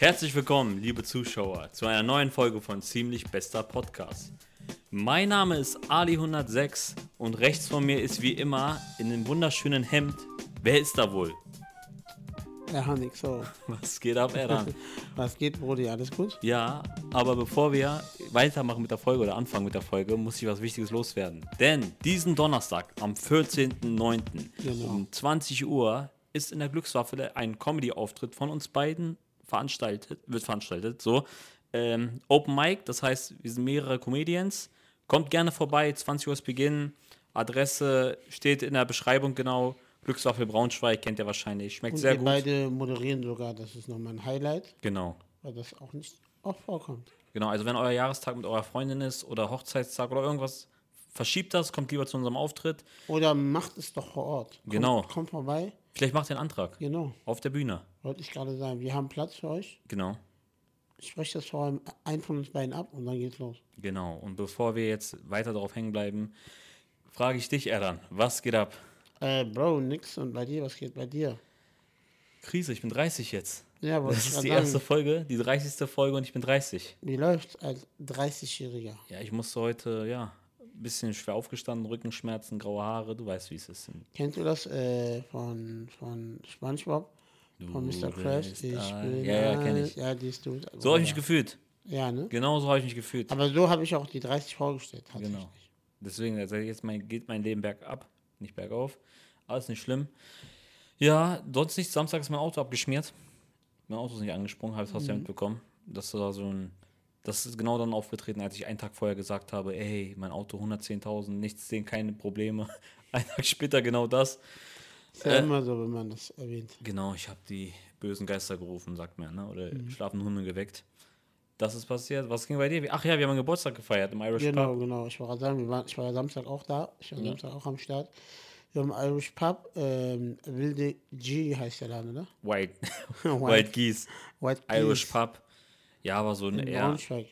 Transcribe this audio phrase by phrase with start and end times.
[0.00, 4.32] Herzlich willkommen, liebe Zuschauer, zu einer neuen Folge von Ziemlich Bester Podcast.
[4.92, 10.14] Mein Name ist Ali106 und rechts von mir ist wie immer in dem wunderschönen Hemd.
[10.62, 11.34] Wer ist da wohl?
[12.96, 13.42] Nix so.
[13.66, 14.72] Was geht ab, Eran?
[15.16, 15.88] Was geht, Brody?
[15.88, 16.38] Alles gut?
[16.42, 16.80] Ja,
[17.12, 20.62] aber bevor wir weitermachen mit der Folge oder anfangen mit der Folge, muss ich was
[20.62, 21.44] Wichtiges loswerden.
[21.58, 24.20] Denn diesen Donnerstag, am 14.09.
[24.62, 24.90] Genau.
[24.90, 29.18] um 20 Uhr, ist in der Glückswaffel ein Comedy-Auftritt von uns beiden
[29.48, 31.02] veranstaltet, wird veranstaltet.
[31.02, 31.24] So,
[31.72, 34.70] ähm, Open Mic, das heißt, wir sind mehrere Comedians.
[35.06, 36.92] Kommt gerne vorbei, 20 Uhr ist Beginn.
[37.34, 39.74] Adresse steht in der Beschreibung genau.
[40.04, 41.76] Glückswaffel Braunschweig kennt ihr wahrscheinlich.
[41.76, 42.24] Schmeckt Und sehr wir gut.
[42.26, 43.52] beide moderieren sogar.
[43.54, 45.16] Das ist nochmal ein Highlight, Genau.
[45.42, 47.10] weil das auch nicht oft vorkommt.
[47.34, 50.66] Genau, also wenn euer Jahrestag mit eurer Freundin ist oder Hochzeitstag oder irgendwas,
[51.12, 52.84] verschiebt das, kommt lieber zu unserem Auftritt.
[53.06, 54.60] Oder macht es doch vor Ort.
[54.62, 55.02] Kommt, Genau.
[55.02, 55.72] Kommt vorbei.
[55.98, 56.78] Vielleicht macht ihr einen Antrag.
[56.78, 57.12] Genau.
[57.24, 57.82] Auf der Bühne.
[58.02, 58.80] Wollte ich gerade sagen.
[58.80, 59.80] Wir haben Platz für euch.
[59.88, 60.16] Genau.
[60.96, 63.56] Ich spreche das vor allem einen von uns beiden ab und dann geht's los.
[63.76, 64.16] Genau.
[64.16, 66.32] Und bevor wir jetzt weiter darauf hängen bleiben,
[67.10, 68.72] frage ich dich, Erdan, was geht ab?
[69.20, 70.16] Äh, Bro, nix.
[70.18, 71.38] Und bei dir, was geht bei dir?
[72.42, 73.64] Krise, ich bin 30 jetzt.
[73.80, 74.60] Ja, wollte Das ist die sagen.
[74.62, 75.88] erste Folge, die 30.
[75.88, 76.96] Folge und ich bin 30.
[77.00, 78.96] Wie läuft's als 30-Jähriger?
[79.08, 80.30] Ja, ich musste heute, ja, ein
[80.82, 83.90] bisschen schwer aufgestanden, Rückenschmerzen, graue Haare, du weißt, wie es ist.
[84.14, 87.10] Kennst du das äh, von, von SpongeBob?
[87.72, 88.10] Von Mr.
[88.12, 88.62] Krabs?
[88.62, 89.96] Ich bin Ja, ja, kenn ein- ich.
[89.96, 90.60] Ja, die ist du.
[90.78, 91.58] So habe ich mich gefühlt.
[91.84, 92.28] Ja, ne?
[92.28, 93.32] Genau so habe ich mich gefühlt.
[93.32, 95.04] Aber so habe ich auch die 30 vorgestellt.
[95.18, 95.48] Genau.
[96.00, 98.06] Deswegen, also jetzt mein, geht mein Leben bergab,
[98.38, 98.98] nicht bergauf.
[99.48, 100.06] Alles nicht schlimm.
[100.98, 101.90] Ja, sonst nicht.
[101.90, 103.12] Samstag ist mein Auto abgeschmiert.
[103.88, 105.60] Mein Auto ist nicht angesprungen, habe ich hast du ja mitbekommen.
[105.86, 106.70] Das war so ein.
[107.24, 110.56] Das ist genau dann aufgetreten, als ich einen Tag vorher gesagt habe, ey, mein Auto
[110.58, 112.68] 110.000, nichts sehen, keine Probleme.
[113.12, 114.38] Ein Tag später genau das.
[115.14, 116.70] Ist ja immer so, wenn man das erwähnt.
[116.82, 119.46] Genau, ich habe die bösen Geister gerufen, sagt man, ne?
[119.48, 120.84] Oder schlafende Hunde geweckt.
[121.56, 122.28] Das ist passiert.
[122.30, 122.86] Was ging bei dir?
[122.92, 124.78] Ach ja, wir haben einen Geburtstag gefeiert im Irish Genau, Pub.
[124.80, 125.06] genau.
[125.06, 126.92] Ich war sagen, wir waren, ich war ja Samstag auch da.
[127.00, 128.08] Ich war Samstag auch am Start.
[128.72, 129.68] Wir haben Irish Pub.
[129.74, 132.26] Ähm, Wilde G heißt der Laden, oder?
[132.42, 132.74] White,
[133.24, 134.06] White- White Geese.
[134.40, 135.40] White Irish Pub.
[136.02, 137.26] Ja, aber so ein in eher Braunschweig.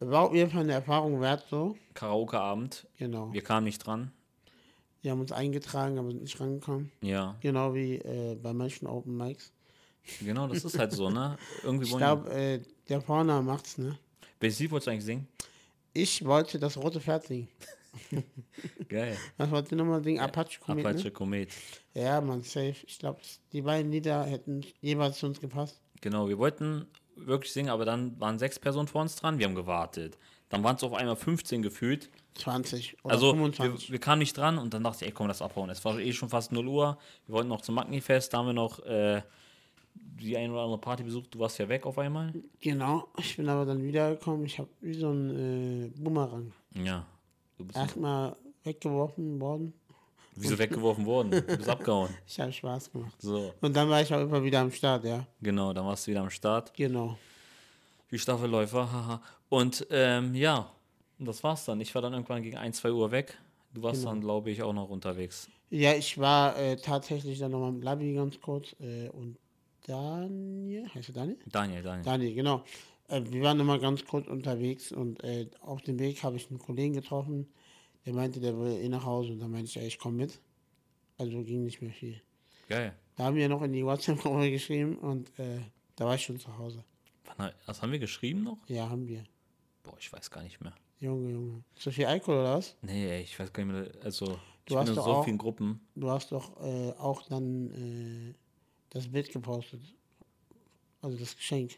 [0.00, 1.76] War auf jeden Fall eine Erfahrung wert, so.
[1.94, 2.86] Karaoke-Abend.
[2.98, 3.32] Genau.
[3.32, 4.12] Wir kamen nicht dran.
[5.02, 6.90] Wir haben uns eingetragen, aber sind nicht rangekommen.
[7.02, 9.52] Ja, Genau wie äh, bei manchen Open Mics.
[10.20, 11.36] genau, das ist halt so, ne?
[11.62, 13.98] Irgendwie Ich glaube, äh, der Vorname macht's, ne?
[14.40, 15.28] Welches Lied wolltest du eigentlich singen?
[15.92, 17.48] Ich wollte das rote Pferd singen.
[18.88, 19.16] Geil.
[19.36, 20.20] Was wollte ich nochmal singen?
[20.20, 21.10] Apache Apache ne?
[21.10, 21.50] Komet.
[21.94, 22.76] Ja, man, safe.
[22.86, 23.20] Ich glaube,
[23.52, 25.80] die beiden Lieder hätten jeweils zu uns gepasst.
[26.00, 26.86] Genau, wir wollten
[27.16, 29.38] wirklich singen, aber dann waren sechs Personen vor uns dran.
[29.38, 30.18] Wir haben gewartet.
[30.48, 32.10] Dann waren es auf einmal 15 gefühlt.
[32.34, 33.92] 20 oder Also wir, 25.
[33.92, 35.70] wir kamen nicht dran und dann dachte ich, ey, komm, lass abhauen.
[35.70, 36.98] Es war eh schon fast 0 Uhr.
[37.26, 38.32] Wir wollten noch zum Magnifest.
[38.32, 39.22] Da haben wir noch äh,
[39.94, 41.34] die eine oder andere Party besucht.
[41.34, 42.32] Du warst ja weg auf einmal.
[42.60, 44.44] Genau, ich bin aber dann wiedergekommen.
[44.46, 46.52] Ich habe wie so ein äh, Bumerang.
[46.74, 47.06] Ja.
[47.74, 49.72] Erstmal weggeworfen worden.
[50.36, 51.30] Wieso weggeworfen worden?
[51.30, 52.10] Du bist abgehauen.
[52.26, 53.14] Ich habe Spaß gemacht.
[53.20, 55.26] So, Und dann war ich auch immer wieder am Start, ja.
[55.40, 56.72] genau, dann warst du wieder am Start.
[56.74, 57.16] Genau.
[58.10, 59.22] Wie Staffelläufer, haha.
[59.48, 60.70] Und ähm, ja,
[61.18, 61.80] das war's dann.
[61.80, 63.38] Ich war dann irgendwann gegen 1, 2 Uhr weg.
[63.72, 64.12] Du warst Genau.
[64.12, 65.48] dann, glaube ich, auch noch unterwegs.
[65.70, 69.36] Ja, ich war äh, tatsächlich dann nochmal mit Labi ganz kurz äh, und
[69.86, 71.38] Daniel, heißt er Daniel?
[71.50, 72.04] Daniel, Daniel.
[72.04, 72.62] Daniel, genau.
[73.08, 76.58] Äh, wir waren nochmal ganz kurz unterwegs und äh, auf dem Weg habe ich einen
[76.58, 77.46] Kollegen getroffen,
[78.06, 80.40] der meinte, der will eh nach Hause und dann meinte ich, ja, ich komme mit.
[81.18, 82.20] Also ging nicht mehr viel.
[82.68, 82.94] Geil.
[83.16, 85.60] Da haben wir noch in die WhatsApp-Gruppe geschrieben und äh,
[85.96, 86.82] da war ich schon zu Hause.
[87.36, 88.58] Wann, was haben wir geschrieben noch?
[88.68, 89.22] Ja, haben wir.
[89.82, 90.72] Boah, ich weiß gar nicht mehr.
[91.00, 91.64] Junge, Junge.
[91.76, 92.76] Zu viel Alkohol oder was?
[92.82, 93.90] Nee, ey, ich weiß gar nicht mehr.
[94.04, 94.32] Also, ich
[94.66, 95.80] Du bin hast in so auch- vielen Gruppen.
[95.94, 97.70] Du hast doch äh, auch dann
[98.30, 98.34] äh,
[98.90, 99.80] das Bild gepostet.
[101.02, 101.72] Also das Geschenk.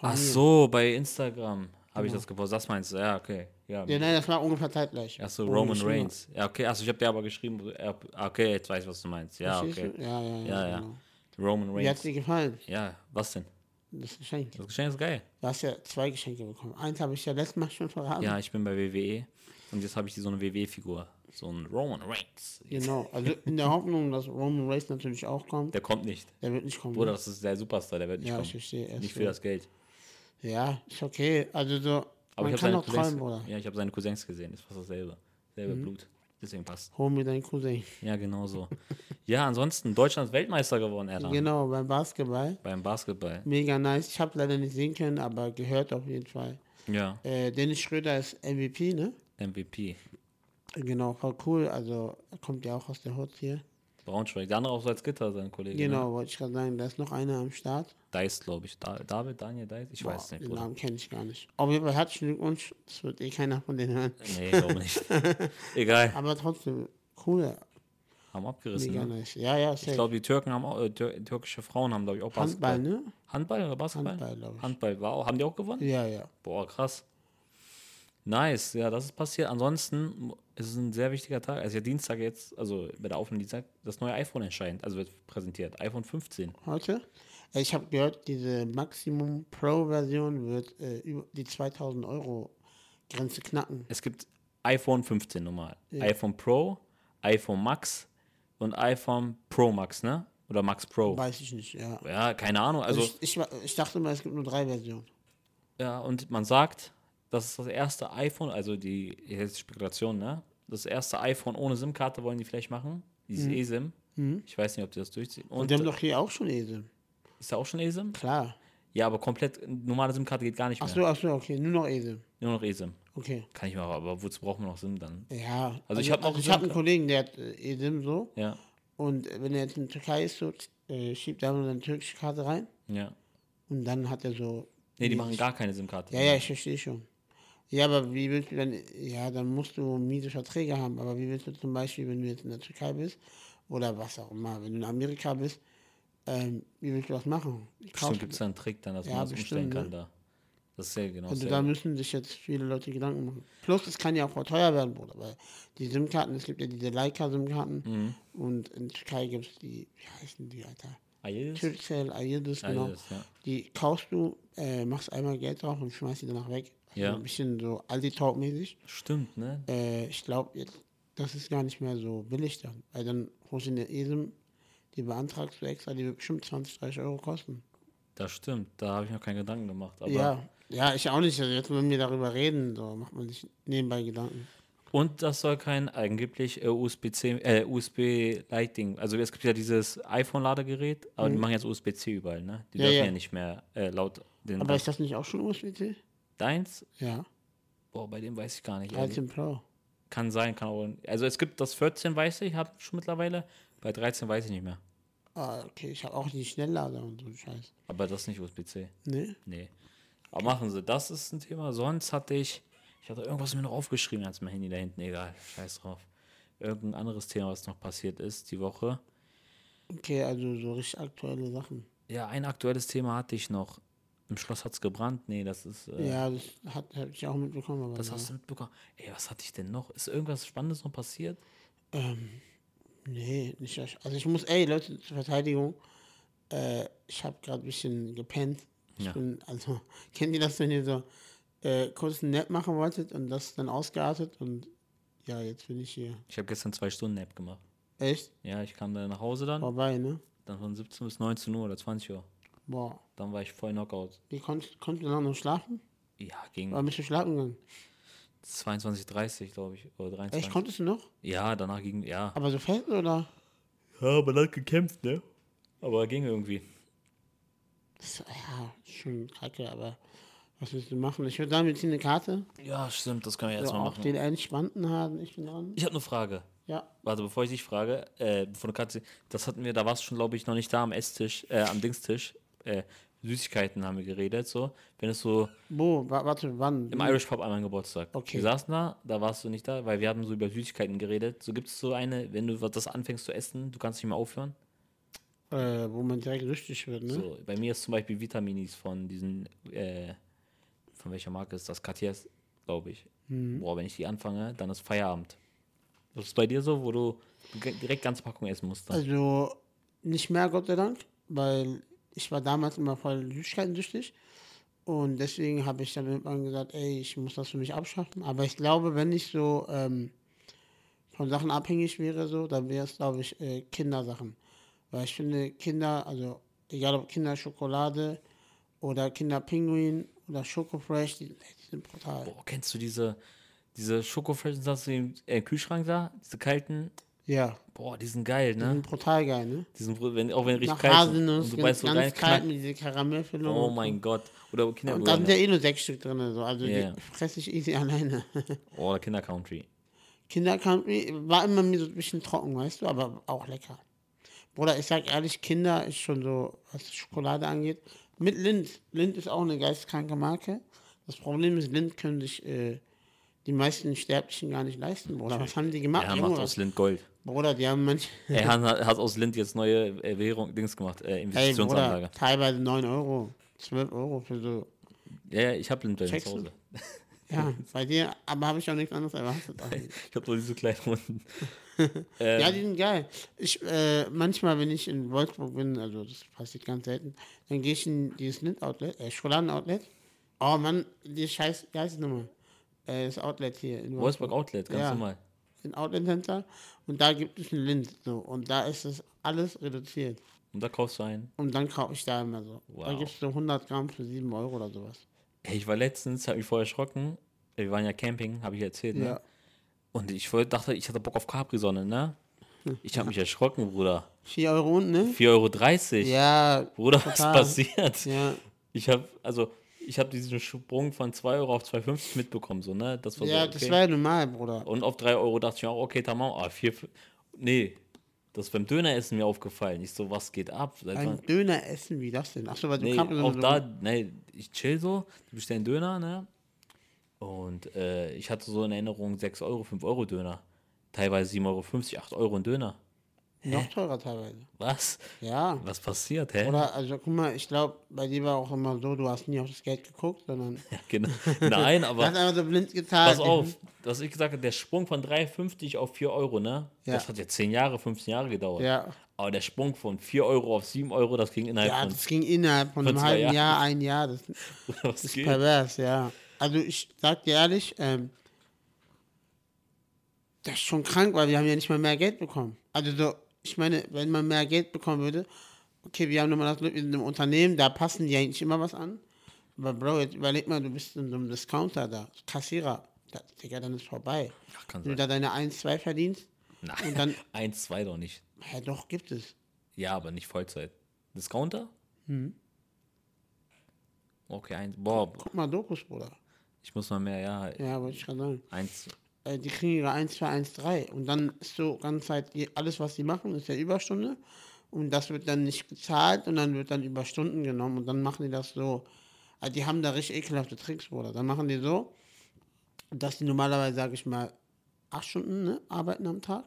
[0.00, 0.16] Ach mir.
[0.16, 2.18] so, bei Instagram habe ich Genau.
[2.20, 2.56] das gepostet.
[2.56, 2.96] Das meinst du?
[2.96, 3.46] Ja, okay.
[3.70, 3.84] Ja.
[3.86, 5.18] Ja, nein, das war ungefähr zeitgleich.
[5.22, 5.80] Ach so, Roman.
[5.80, 6.28] Reigns.
[6.34, 6.66] Ja, okay.
[6.66, 7.72] Also ich habe dir aber geschrieben.
[7.78, 7.94] ja,
[8.26, 9.38] Okay, jetzt weiß ich, was du meinst.
[9.38, 9.92] Ja, okay.
[9.98, 10.44] Ja, ja, ja.
[10.46, 10.76] Ja, ja.
[10.78, 10.96] Genau.
[11.38, 12.02] Roman Wie hat Reigns.
[12.02, 13.44] dir gefallen, Ja, was denn?
[13.92, 14.52] das Geschenk?
[14.56, 15.22] Das Geschenk ist geil.
[15.40, 16.74] Du hast ja zwei Geschenke bekommen.
[16.74, 18.22] Eins habe ich ja letztes Mal schon verraten.
[18.22, 19.26] Ja, ich bin bei WWE
[19.72, 21.06] und jetzt habe ich so eine WWE-Figur.
[21.32, 22.60] So ein Roman Reigns.
[22.68, 23.08] Genau.
[23.12, 25.74] Also in der Hoffnung, dass Roman Reigns natürlich auch kommt.
[25.74, 26.28] Der kommt nicht.
[26.42, 26.94] Der wird nicht kommen.
[26.94, 27.16] Bruder, ne?
[27.16, 28.44] das ist der Superstar, der wird nicht Ja, kommen.
[28.46, 28.86] ich verstehe.
[28.88, 29.68] Er Nicht für das Geld.
[30.42, 31.46] Ja, ist okay.
[31.52, 32.04] Also so,
[32.40, 34.52] Aber man ich habe kann seine Cousins, ja, ich habe seine Cousins gesehen.
[34.54, 35.16] Ist fast dasselbe.
[35.54, 36.06] Selbe Blut.
[36.42, 36.96] Deswegen passt.
[36.96, 37.82] Hol mir deinen Cousin.
[38.00, 38.66] Ja, genau so.
[39.26, 41.32] ja, ansonsten Deutschland ist Weltmeister geworden, Erdan.
[41.32, 42.56] Genau, beim Basketball.
[42.62, 43.42] Beim Basketball.
[43.44, 44.08] Mega nice.
[44.08, 46.58] Ich habe leider nicht sehen können, aber gehört auf jeden Fall.
[46.86, 49.12] Ja, Äh, Dennis Schröder ist MVP, ne?
[49.38, 49.96] MVP.
[50.74, 51.68] Genau, voll cool.
[51.68, 53.60] Also er kommt ja auch aus der Hut hier.
[54.04, 54.48] Braunschweig.
[54.48, 55.76] Der andere auch so als Gitter, sein Kollege.
[55.76, 57.86] Genau, wollte ich gerade sagen, da ist noch einer am Start.
[57.88, 57.94] Ne?
[58.10, 58.78] Deis, glaube ich.
[58.78, 59.88] Da, David, Daniel Deis?
[59.92, 60.62] Ich Boah, weiß nicht, Den Bruder.
[60.62, 61.48] Namen kenne ich gar nicht.
[61.56, 62.74] Auf jeden Fall herzlichen Glückwunsch.
[62.86, 64.12] Das wird eh keiner von denen hören.
[64.38, 65.02] Nee, glaube nicht.
[65.74, 66.12] Egal.
[66.14, 66.88] Aber trotzdem,
[67.26, 67.56] cool.
[68.32, 68.92] Haben abgerissen.
[68.92, 69.24] Mega Ne?
[69.34, 69.92] Ja, ja, Ich safe.
[69.92, 72.74] glaube, die Türken haben auch, äh, tür türkische Frauen haben, glaube ich, auch Basketball.
[72.74, 73.02] Handball, ne?
[73.28, 74.12] Handball oder Basketball?
[74.12, 74.62] Handball, glaube ich.
[74.62, 75.82] Handball war auch, haben die auch gewonnen?
[75.82, 76.24] Ja, ja.
[76.42, 77.04] Boah, krass.
[78.24, 79.48] Nice, ja, das ist passiert.
[79.48, 81.58] Ansonsten ist es ein sehr wichtiger Tag.
[81.62, 85.10] Also ja Dienstag jetzt, also bei der Aufnahme Dienstag, das neue iPhone erscheint, also wird
[85.26, 85.80] präsentiert.
[85.80, 86.52] iPhone 15.
[86.66, 87.00] Heute?
[87.54, 92.50] Äh, Ich habe gehört, diese Maximum Pro-Version wird äh, über die 2000 Euro
[93.10, 93.84] Grenze knacken.
[93.88, 94.26] Es gibt
[94.62, 95.76] iPhone 15 normal.
[95.98, 96.78] iPhone Pro,
[97.22, 98.06] iPhone Max
[98.58, 100.26] und iPhone Pro Max, ne?
[100.50, 101.16] Oder Max Pro.
[101.16, 101.98] Weiß ich nicht, ja.
[102.04, 102.82] Ja, keine Ahnung.
[102.82, 105.06] Also, ich, ich, wa- ich dachte immer, es gibt nur drei Versionen.
[105.78, 106.92] ja, und man sagt,
[107.30, 110.42] das ist das erste iPhone, also die jetzt Spekulation, ne?
[110.68, 113.02] Das erste iPhone ohne SIM-Karte wollen die vielleicht machen.
[113.28, 113.92] Dieses eSIM.
[114.44, 115.46] Ich weiß nicht, ob die das durchziehen.
[115.48, 116.84] Und Und die haben doch hier auch schon ESIM.
[117.38, 118.12] ist da auch schon eSIM?
[118.12, 118.54] Klar.
[118.92, 120.94] Ja, aber komplett normale SIM-Karte geht gar nicht Ach mehr.
[120.94, 121.58] so, ach so, okay.
[121.58, 122.20] Nur noch ESIM.
[122.40, 122.92] Nur noch eSIM.
[123.14, 123.44] Okay.
[123.54, 125.24] Kann ich mal, aber wozu brauchen wir noch SIM dann?
[125.30, 125.80] Ja.
[125.88, 126.70] Also ich hab noch also ich hab einen.
[126.72, 128.30] Kollegen, der hat äh, ESIM so.
[128.36, 128.56] Ja,
[128.96, 130.52] Und wenn er jetzt in der Türkei ist, so,
[130.88, 132.66] äh, schiebt er nur seine türkische Karte rein.
[132.88, 133.12] ja.
[133.68, 134.66] Und dann hat er so.
[134.98, 136.12] Nee, die machen gar keine SIM-Karte.
[136.14, 137.02] Ja, ja, ich verstehe schon.
[137.70, 141.28] Ja, aber wie willst du dann, ja, dann musst du miese Verträge haben, aber wie
[141.28, 143.18] willst du zum Beispiel, wenn du jetzt in der Türkei bist
[143.68, 145.60] oder was auch immer, wenn du in Amerika bist,
[146.26, 147.68] ähm, wie willst du das machen?
[147.78, 149.84] Bestimmt Kaufst gibt es da einen Trick dann, dass Ja, man das umstellen bestimmt, kann
[149.84, 149.90] ne?
[149.90, 150.10] da.
[150.76, 151.50] Das ist ja genau Also dasselbe.
[151.50, 153.44] da müssen sich jetzt viele Leute Gedanken machen.
[153.62, 155.36] Plus, es kann ja auch voll teuer werden, Bruder, weil
[155.78, 158.14] die SIM-Karten, es gibt ja diese Leica-SIM-Karten Mhm.
[158.32, 160.96] und in der Türkei gibt es die, wie heißen die, Alter?
[161.22, 161.60] Ayes?
[161.60, 162.86] Turkcell, Ayırdis, genau.
[162.86, 163.24] Ayes, ja.
[163.44, 166.72] Die kaufst du, äh, machst einmal Geld drauf und schmeißt die danach weg.
[166.94, 167.14] Ja.
[167.14, 168.76] Ein bisschen so Aldi-Talk-mäßig.
[168.86, 169.62] Stimmt, ne?
[169.68, 170.80] Äh, ich glaube, jetzt,
[171.14, 172.82] das ist gar nicht mehr so billig dann.
[172.92, 174.32] Weil dann holst du eine ESIM,
[174.96, 177.62] die beantragst du extra, die wird bestimmt 20, 30 Euro kosten.
[178.16, 178.68] Das stimmt.
[178.76, 179.96] Da habe ich noch keinen Gedanken gemacht.
[180.00, 181.40] Aber ja, ja, ich auch nicht.
[181.40, 184.46] Also jetzt, wenn wir darüber reden, so macht man sich nebenbei Gedanken.
[184.92, 188.98] Und das soll kein angeblich äh, USB-C, äh, USB Lighting.
[188.98, 192.64] Also es gibt ja dieses iPhone-Ladegerät, aber die machen jetzt USB-C überall, ne?
[192.74, 192.82] Die Mhm.
[192.82, 193.12] Ja, dürfen ja, ja.
[193.12, 195.94] nicht mehr äh, laut den Aber ist das nicht auch schon USB-C?
[196.40, 196.86] Deins?
[196.98, 197.24] Ja,
[197.92, 198.92] Boah, bei dem weiß ich gar nicht.
[198.92, 199.16] ehrlich.
[199.16, 199.60] 13 Pro.
[200.10, 200.88] Kann sein, kann auch.
[201.06, 203.44] Also es gibt das 14, weiß ich, habe schon mittlerweile.
[203.80, 204.78] Bei 13 weiß ich nicht mehr.
[205.34, 207.72] Ah, okay, ich habe auch die Schnelllader und so einen Scheiß.
[207.88, 208.88] Aber das ist nicht USB-C.
[209.06, 209.36] Ne?
[209.44, 209.68] Nee.
[210.30, 211.72] Aber machen sie, das ist ein Thema.
[211.72, 212.62] Sonst hatte ich,
[213.02, 216.06] ich hatte irgendwas mir noch aufgeschrieben als mein Handy da hinten, egal, scheiß drauf.
[216.58, 219.00] Irgendein anderes Thema, was noch passiert ist die Woche.
[219.88, 221.86] Okay, also so richtig aktuelle Sachen.
[222.08, 223.80] Ja, ein aktuelles Thema hatte ich noch.
[224.30, 225.28] Im Schloss hat's gebrannt.
[225.28, 225.88] Nee, das ist.
[225.88, 226.42] Äh, Ja, das
[226.74, 227.82] hat, hab ich auch mitbekommen.
[227.82, 228.14] Aber Das ja.
[228.14, 228.70] hast du mitbekommen.
[228.96, 229.90] Ey, was hatte ich denn noch?
[229.90, 231.36] Ist irgendwas Spannendes noch passiert?
[233.06, 233.78] Nee, nicht.
[234.04, 235.74] Also ich muss, ey, Leute, zur Verteidigung,
[236.50, 238.60] äh, ich habe gerade ein bisschen gepennt.
[238.98, 239.12] Ich Ja.
[239.12, 239.80] bin, also,
[240.14, 241.02] kennt ihr das, wenn ihr so
[241.62, 244.68] äh, kurz einen Nap machen wolltet und das dann ausgeartet und
[245.26, 246.16] ja, jetzt bin ich hier.
[246.28, 247.60] Ich habe gestern zwei Stunden Nap gemacht.
[247.98, 248.32] Echt?
[248.42, 249.60] Ja, ich kam dann nach Hause dann.
[249.60, 250.18] Vorbei, ne?
[250.44, 252.24] Dann von 17 bis 19 Uhr oder 20 Uhr.
[252.70, 253.00] Boah.
[253.16, 254.20] Dann war ich voll Knockout.
[254.28, 255.80] Wie konntest, konntest du noch schlafen?
[256.18, 257.56] Ja, gegen Oder bist du schlafen gegangen?
[258.46, 259.86] 22.30 glaube ich.
[259.98, 260.44] Oder 23.
[260.44, 261.10] Echt, konntest du noch?
[261.22, 262.32] Ja, danach ging, ja.
[262.34, 263.28] Aber so fest oder?
[264.00, 265.20] Ja, man hat gekämpft, ne?
[265.80, 266.62] Aber ging irgendwie.
[267.98, 269.98] Das, ja, schon kacke, aber
[270.58, 271.26] was willst du machen?
[271.26, 272.46] Ich würde sagen, wir ziehen eine Karte.
[272.62, 274.02] Ja, stimmt, das können wir jetzt So mal auf machen.
[274.04, 275.20] den entspannten haben.
[275.20, 275.72] Ich bin dran.
[275.74, 276.42] Ich habe eine Frage.
[276.66, 276.88] Ja.
[277.02, 280.06] Warte, bevor ich dich frage, äh, bevor du Katze, das hatten wir, da warst du
[280.06, 282.34] schon, glaube ich, noch nicht da am Esstisch, äh, am Dingstisch.
[282.64, 282.82] Äh,
[283.22, 284.70] Süßigkeiten haben wir geredet, so.
[284.98, 286.08] Wenn es so Wo?
[286.08, 286.90] Wa- Warte, wann?
[286.90, 288.08] im Irish Pub an meinem Geburtstag.
[288.14, 288.38] Okay.
[288.38, 291.42] Wir saßen da, da warst du nicht da, weil wir haben so über Süßigkeiten geredet.
[291.42, 294.16] So gibt es so eine, wenn du das anfängst zu essen, du kannst nicht mehr
[294.16, 294.54] aufhören.
[295.50, 297.12] Äh, wo man direkt süchtig wird, ne?
[297.12, 300.14] So, bei mir ist zum Beispiel Vitaminis von diesen, äh,
[300.94, 301.82] von welcher Marke ist das?
[301.82, 302.28] Cartiers,
[302.64, 303.04] glaube ich.
[303.28, 303.58] Mhm.
[303.60, 305.36] Boah, wenn ich die anfange, dann ist Feierabend.
[306.14, 307.18] Das ist bei dir so, wo du
[307.82, 308.88] direkt ganze Packung essen musst.
[308.88, 308.96] Dann.
[308.96, 309.56] Also
[310.02, 310.98] nicht mehr, Gott sei Dank,
[311.28, 311.82] weil
[312.14, 314.14] ich war damals immer voll süchtig
[314.84, 318.22] und deswegen habe ich dann irgendwann gesagt, ey, ich muss das für mich abschaffen.
[318.22, 320.10] Aber ich glaube, wenn ich so ähm,
[321.12, 324.36] von Sachen abhängig wäre, so, dann wäre es, glaube ich, äh, Kindersachen.
[324.90, 328.20] Weil ich finde, Kinder, also egal ob Kinderschokolade
[328.80, 332.24] oder Kinderpinguin oder Schokofresh, die, die sind brutal.
[332.24, 333.16] Boah, kennst du diese,
[333.76, 336.10] diese Schokofresh, du im äh, Kühlschrank da?
[336.24, 336.90] Diese kalten?
[337.26, 338.72] Ja, Boah, die sind geil, die ne?
[338.72, 339.64] sind brutal geil, ne?
[339.78, 340.98] Die sind, wenn, auch wenn richtig Nach kalt sind.
[341.28, 342.44] Haselnuss, Und du ganz, weißt so rein, ganz kalt knack.
[342.46, 343.56] mit dieser Karamellfüllung.
[343.56, 344.22] Oh mein Gott.
[344.52, 346.42] Oder Und da sind ja eh nur sechs Stück drin, so.
[346.42, 346.90] also Ja.
[346.92, 348.24] die fresse ich easy alleine.
[348.76, 349.64] Oder Kinder Country.
[350.28, 353.78] Kinder Country war immer mir so ein bisschen trocken, weißt du, aber auch lecker.
[354.56, 357.78] Oder ich sag ehrlich, Kinder ist schon so, was Schokolade angeht.
[358.18, 358.68] Mit Lind.
[358.92, 360.60] Lind ist auch eine geistkranke Marke.
[361.06, 362.78] Das Problem ist, Lind können sich äh,
[363.46, 365.40] die meisten Sterblichen gar nicht leisten, Bruder.
[365.40, 366.08] Was haben die gemacht?
[366.14, 367.00] Junge, macht aus Lind Gold.
[367.24, 368.08] Bruder, die haben manche.
[368.28, 372.06] Er hat, hat aus Lind jetzt neue äh, Währung, Dings gemacht, äh, Investitionsanlage.
[372.06, 374.66] Bruder, teilweise 9 Euro, 12 Euro für so.
[375.30, 376.38] ja, ja, ich habe Lind bei mir Checkst zu?
[376.38, 376.52] Hause.
[377.30, 379.54] Ja, bei dir, aber habe ich auch nichts anderes erwartet.
[380.10, 381.24] Ich habe nur diese kleinen Runden.
[382.18, 383.08] Ja, die sind geil.
[383.38, 387.14] Ich, äh, manchmal, wenn ich in Wolfsburg bin, also das passiert ganz selten,
[387.48, 389.80] dann gehe ich in dieses Lind-Outlet, äh, Schokoladen-Outlet.
[390.40, 392.28] Oh Mann, die scheiß, wie heißt es nochmal?
[392.86, 394.90] Äh, das Outlet hier in Wolfsburg Outlet, ganz Ja.
[394.90, 395.16] normal.
[395.64, 396.44] Ein Outlet Center.
[396.86, 397.90] Und da gibt es ein Lind.
[398.04, 400.20] So, und da ist das alles reduziert.
[400.52, 401.30] Und da kaufst du einen.
[401.36, 402.60] Und dann kaufe ich da immer so.
[402.68, 402.98] Da Wow.
[402.98, 404.98] gibt es so 100 Gramm für 7 Euro oder sowas.
[405.42, 407.16] Ey, ich war letztens, habe mich vorher erschrocken.
[407.56, 409.04] Wir waren ja Camping, habe ich erzählt, ne?
[409.04, 409.20] Ja.
[409.92, 412.14] Und ich dachte, ich hatte Bock auf Capri-Sonne, ne?
[412.82, 414.08] Ich habe mich erschrocken, Bruder.
[414.24, 415.04] 4 Euro und, ne?
[415.16, 416.06] 4,30 Euro.
[416.08, 416.66] Ja.
[416.76, 417.32] Bruder, was total.
[417.34, 418.04] passiert?
[418.04, 418.34] Ja.
[418.72, 419.50] Ich habe, also,
[419.80, 422.98] ich habe diesen Sprung von 2 Euro auf 2,50 mitbekommen, so, ne?
[422.98, 423.58] Das war Ja, so, okay.
[423.60, 424.66] das war ja normal, Bruder.
[424.66, 426.72] Und auf 3 Euro dachte ich mir auch, okay, tamam, ah, 4,
[427.36, 427.76] nee,
[428.32, 429.82] das ist beim Döneressen mir aufgefallen.
[429.82, 430.76] Ich so, was geht ab?
[430.84, 432.48] Seit Ein wann- Döner essen, wie das denn?
[432.48, 435.98] Achso, weil du Nee, Capri auch da, nee, ich chill so, du bestellst einen Döner,
[435.98, 436.26] ne?
[437.18, 440.40] Und äh, ich hatte so in Erinnerung 6 Euro, 5 Euro Döner.
[440.92, 441.64] Teilweise 7,50 Euro,
[442.04, 442.76] 8 Euro ein Döner.
[443.42, 444.36] Noch teurer teilweise.
[444.58, 444.98] Was?
[445.20, 445.58] Ja.
[445.64, 446.46] Was passiert, hä?
[446.48, 449.40] Oder, also guck mal, ich glaube, bei dir war auch immer so, du hast nie
[449.40, 451.08] auf das Geld geguckt, sondern Ja, genau.
[451.40, 453.16] Nein, du hast aber einfach so blind gezahlt.
[453.18, 453.46] pass auf,
[453.84, 456.66] was ich gesagt habe, der Sprung von 3,50 auf 4 Euro, ne?
[456.84, 456.94] Ja.
[456.94, 458.62] Das hat ja 10 Jahre, 15 Jahre gedauert.
[458.62, 458.88] Ja.
[459.16, 461.88] Aber der Sprung von 4 Euro auf 7 Euro, das ging innerhalb Ja, von.
[461.90, 463.34] das ging innerhalb von von einem halben Jahren.
[463.34, 464.08] Jahr, ein Jahr.
[464.08, 464.20] Das
[464.82, 465.24] was ist geht?
[465.26, 466.10] pervers, ja.
[466.38, 468.10] Also ich sag dir ehrlich, ähm,
[470.42, 472.56] das ist schon krank, weil wir haben ja nicht mal mehr Geld bekommen.
[472.72, 475.26] Also so, ich meine, wenn man mehr Geld bekommen würde,
[475.84, 478.74] okay, wir haben nochmal das Glück, sind im Unternehmen, da passen die eigentlich immer was
[478.74, 478.98] an.
[479.58, 483.60] Aber Bro, jetzt überleg mal, du bist in so einem Discounter da, Kassierer, da, Digga,
[483.60, 484.30] dann ist vorbei.
[484.56, 486.26] Ach, kann Wenn du da deine 1, 2 verdienst,
[486.62, 488.22] Nein, und dann- 1, 2 doch nicht.
[488.52, 489.34] ja doch, gibt es.
[489.76, 490.70] Ja, aber nicht Vollzeit.
[491.14, 491.68] Discounter?
[492.06, 492.34] Mhm.
[494.28, 494.76] Okay, eins.
[494.78, 496.10] Boah, Guck mal, Dokus, Bruder.
[496.62, 497.50] ich muss mal mehr, ja.
[497.58, 498.42] Ja, wollte ich gerade sagen.
[498.50, 498.86] Eins.
[499.24, 500.90] Äh, die kriegen ihre 1, 2, 1, 3.
[500.92, 504.16] Und dann ist so ganz Zeit, die- alles, was sie machen, ist ja Überstunde.
[504.70, 508.02] Und das wird dann nicht gezahlt und dann wird dann über Stunden genommen und dann
[508.02, 508.84] machen die das so.
[509.40, 511.12] Also die haben da richtig ekelhafte Tricks, Bruder.
[511.12, 511.94] Dann machen die so,
[512.90, 514.32] dass die normalerweise, sage ich mal,
[514.90, 516.44] 8 Stunden ne, arbeiten am Tag.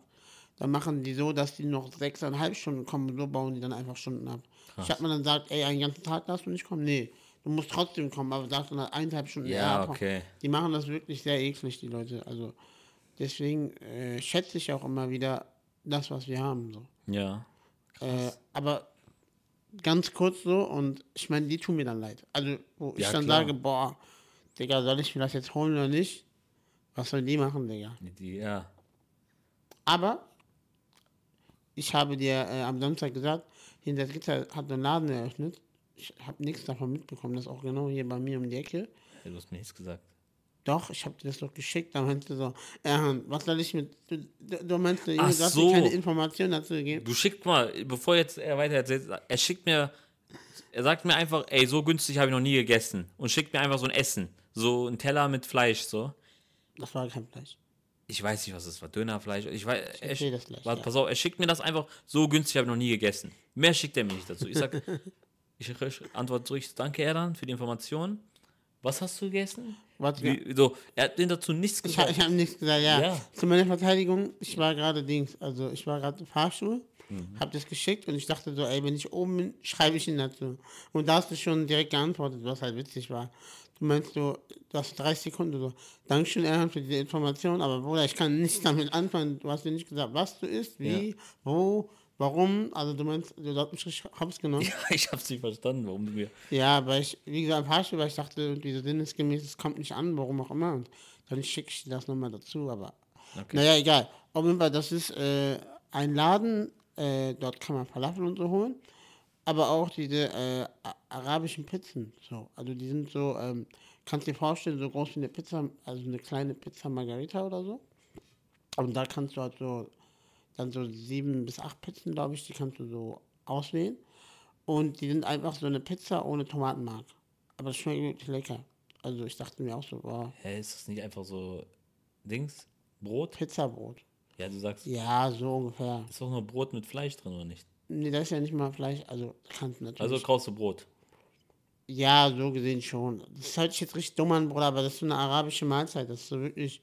[0.57, 3.73] Dann machen die so, dass die noch 6,5 Stunden kommen und so bauen die dann
[3.73, 4.41] einfach Stunden ab.
[4.83, 6.83] Statt man dann sagt, ey, einen ganzen Tag darfst du nicht kommen.
[6.83, 7.11] Nee,
[7.43, 9.95] du musst trotzdem kommen, aber darfst dann halt eineinhalb Stunden Ja, eher kommen.
[9.97, 10.21] okay.
[10.41, 12.25] Die machen das wirklich sehr eklig, die Leute.
[12.25, 12.53] Also
[13.19, 15.45] deswegen äh, schätze ich auch immer wieder
[15.83, 16.73] das, was wir haben.
[16.73, 16.85] So.
[17.13, 17.45] Ja.
[17.99, 18.87] Äh, aber
[19.81, 22.25] ganz kurz so und ich meine, die tun mir dann leid.
[22.33, 23.39] Also wo ich Ja, dann klar.
[23.41, 23.97] sage, boah,
[24.57, 26.25] Digga, soll ich mir das jetzt holen oder nicht?
[26.95, 27.97] Was sollen die machen, Digga?
[28.19, 28.69] Die, ja.
[29.85, 30.23] Aber
[31.75, 33.43] ich habe dir äh, am Samstag gesagt,
[33.83, 35.59] in der Gitter hat einen Laden eröffnet.
[35.95, 37.35] Ich habe nichts davon mitbekommen.
[37.35, 38.89] Das ist auch genau hier bei mir um die Ecke.
[39.23, 40.03] Du hast mir nichts gesagt.
[40.65, 41.93] Doch, ich habe dir das doch geschickt.
[41.93, 43.97] Da meinst du so, Erhan, was soll ich mit.
[44.07, 45.67] Du, du, meinst, du Ach hast so.
[45.67, 47.03] mir keine Informationen dazu gegeben.
[47.05, 49.91] Du schickt mal, bevor jetzt er weiter erzählt, er schickt mir,
[50.71, 53.09] er sagt mir einfach, ey, so günstig habe ich noch nie gegessen.
[53.17, 54.29] Und schickt mir einfach so ein Essen.
[54.53, 56.13] So ein Teller mit Fleisch, so.
[56.77, 57.57] Das war kein Fleisch.
[58.07, 58.89] Ich weiß nicht, was es war.
[58.89, 59.45] Dönerfleisch.
[59.45, 59.99] Ich weiß.
[60.01, 60.83] er erzähl sch- das gleich, Warte, ja.
[60.85, 63.31] Pass auf, er schickt mir das einfach so günstig, habe ich noch nie gegessen.
[63.55, 64.47] Mehr schickt er mir nicht dazu.
[64.47, 64.81] Ich sag,
[65.57, 65.71] ich
[66.13, 68.19] antworte zurück, danke Erdan für die Information.
[68.81, 69.77] Was hast du gegessen?
[69.97, 72.11] Warte, Wie, so, er hat mir dazu nichts Ich, gesagt.
[72.11, 73.01] ich habe nichts gesagt, ja.
[73.01, 73.21] Ja.
[73.31, 77.37] Zu meiner Verteidigung, ich war gerade Dings, also ich war gerade im Fahrstuhl, Mhm.
[77.39, 80.17] habe das geschickt und ich dachte so, ey, wenn ich oben bin, schreibe ich ihn
[80.17, 80.57] dazu.
[80.93, 83.29] Und da hast du schon direkt geantwortet, was halt witzig war.
[83.77, 84.37] Du meinst so,
[84.69, 85.73] du hast 30 Sekunden so,
[86.07, 89.71] Dankeschön, Erhan, für diese Information, aber Bruder, ich kann nicht damit anfangen, du hast mir
[89.71, 94.11] nicht gesagt, was du isst, wie, wo, warum, also du meinst, du hast mich richtig
[94.19, 94.65] hops genommen.
[94.89, 96.29] Ja, ich hab's nicht verstanden, warum du mir.
[96.49, 100.17] Ja, weil ich, wie gesagt, Fahrstuhl, weil ich dachte, diese sinnesgemäß, es kommt nicht an,
[100.17, 100.73] warum auch immer.
[100.73, 100.89] Und
[101.29, 102.93] dann schicke ich das nochmal dazu, aber.
[103.35, 103.55] Okay.
[103.55, 104.09] Naja, egal.
[104.33, 105.57] Auf jeden Fall, das ist äh,
[105.91, 108.75] ein Laden, äh, dort kann man Falafel und so holen.
[109.45, 110.65] Aber auch diese äh,
[111.09, 112.13] arabischen Pizzen.
[112.29, 112.49] So.
[112.55, 113.65] Also die sind so, ähm,
[114.05, 117.79] kannst dir vorstellen, so groß wie eine Pizza, also eine kleine Pizza Margarita oder so.
[118.77, 119.89] Und da kannst du halt so,
[120.57, 123.97] dann so sieben bis acht Pizzen, glaube ich, die kannst du so auswählen.
[124.65, 127.05] Und die sind einfach so eine Pizza ohne Tomatenmark.
[127.57, 128.63] Aber es schmeckt wirklich lecker.
[129.01, 131.65] Also ich dachte mir auch so, wow, Hä, ist das nicht einfach so
[132.23, 132.67] Dings?
[133.01, 133.31] Brot?
[133.37, 133.97] Pizzabrot.
[134.37, 136.05] Ja, du sagst, Ja, so ungefähr.
[136.09, 137.67] ist doch nur Brot mit Fleisch drin, oder nicht?
[137.89, 139.99] Nee, das ist ja nicht mal Fleisch, also kannst natürlich.
[140.11, 140.87] Also kaufst du Brot.
[141.87, 143.21] ja, so gesehen schon.
[143.37, 146.09] Das hört sich jetzt richtig dumm an, Bruder, aber das ist so eine arabische Mahlzeit.
[146.09, 146.81] Das ist so wirklich.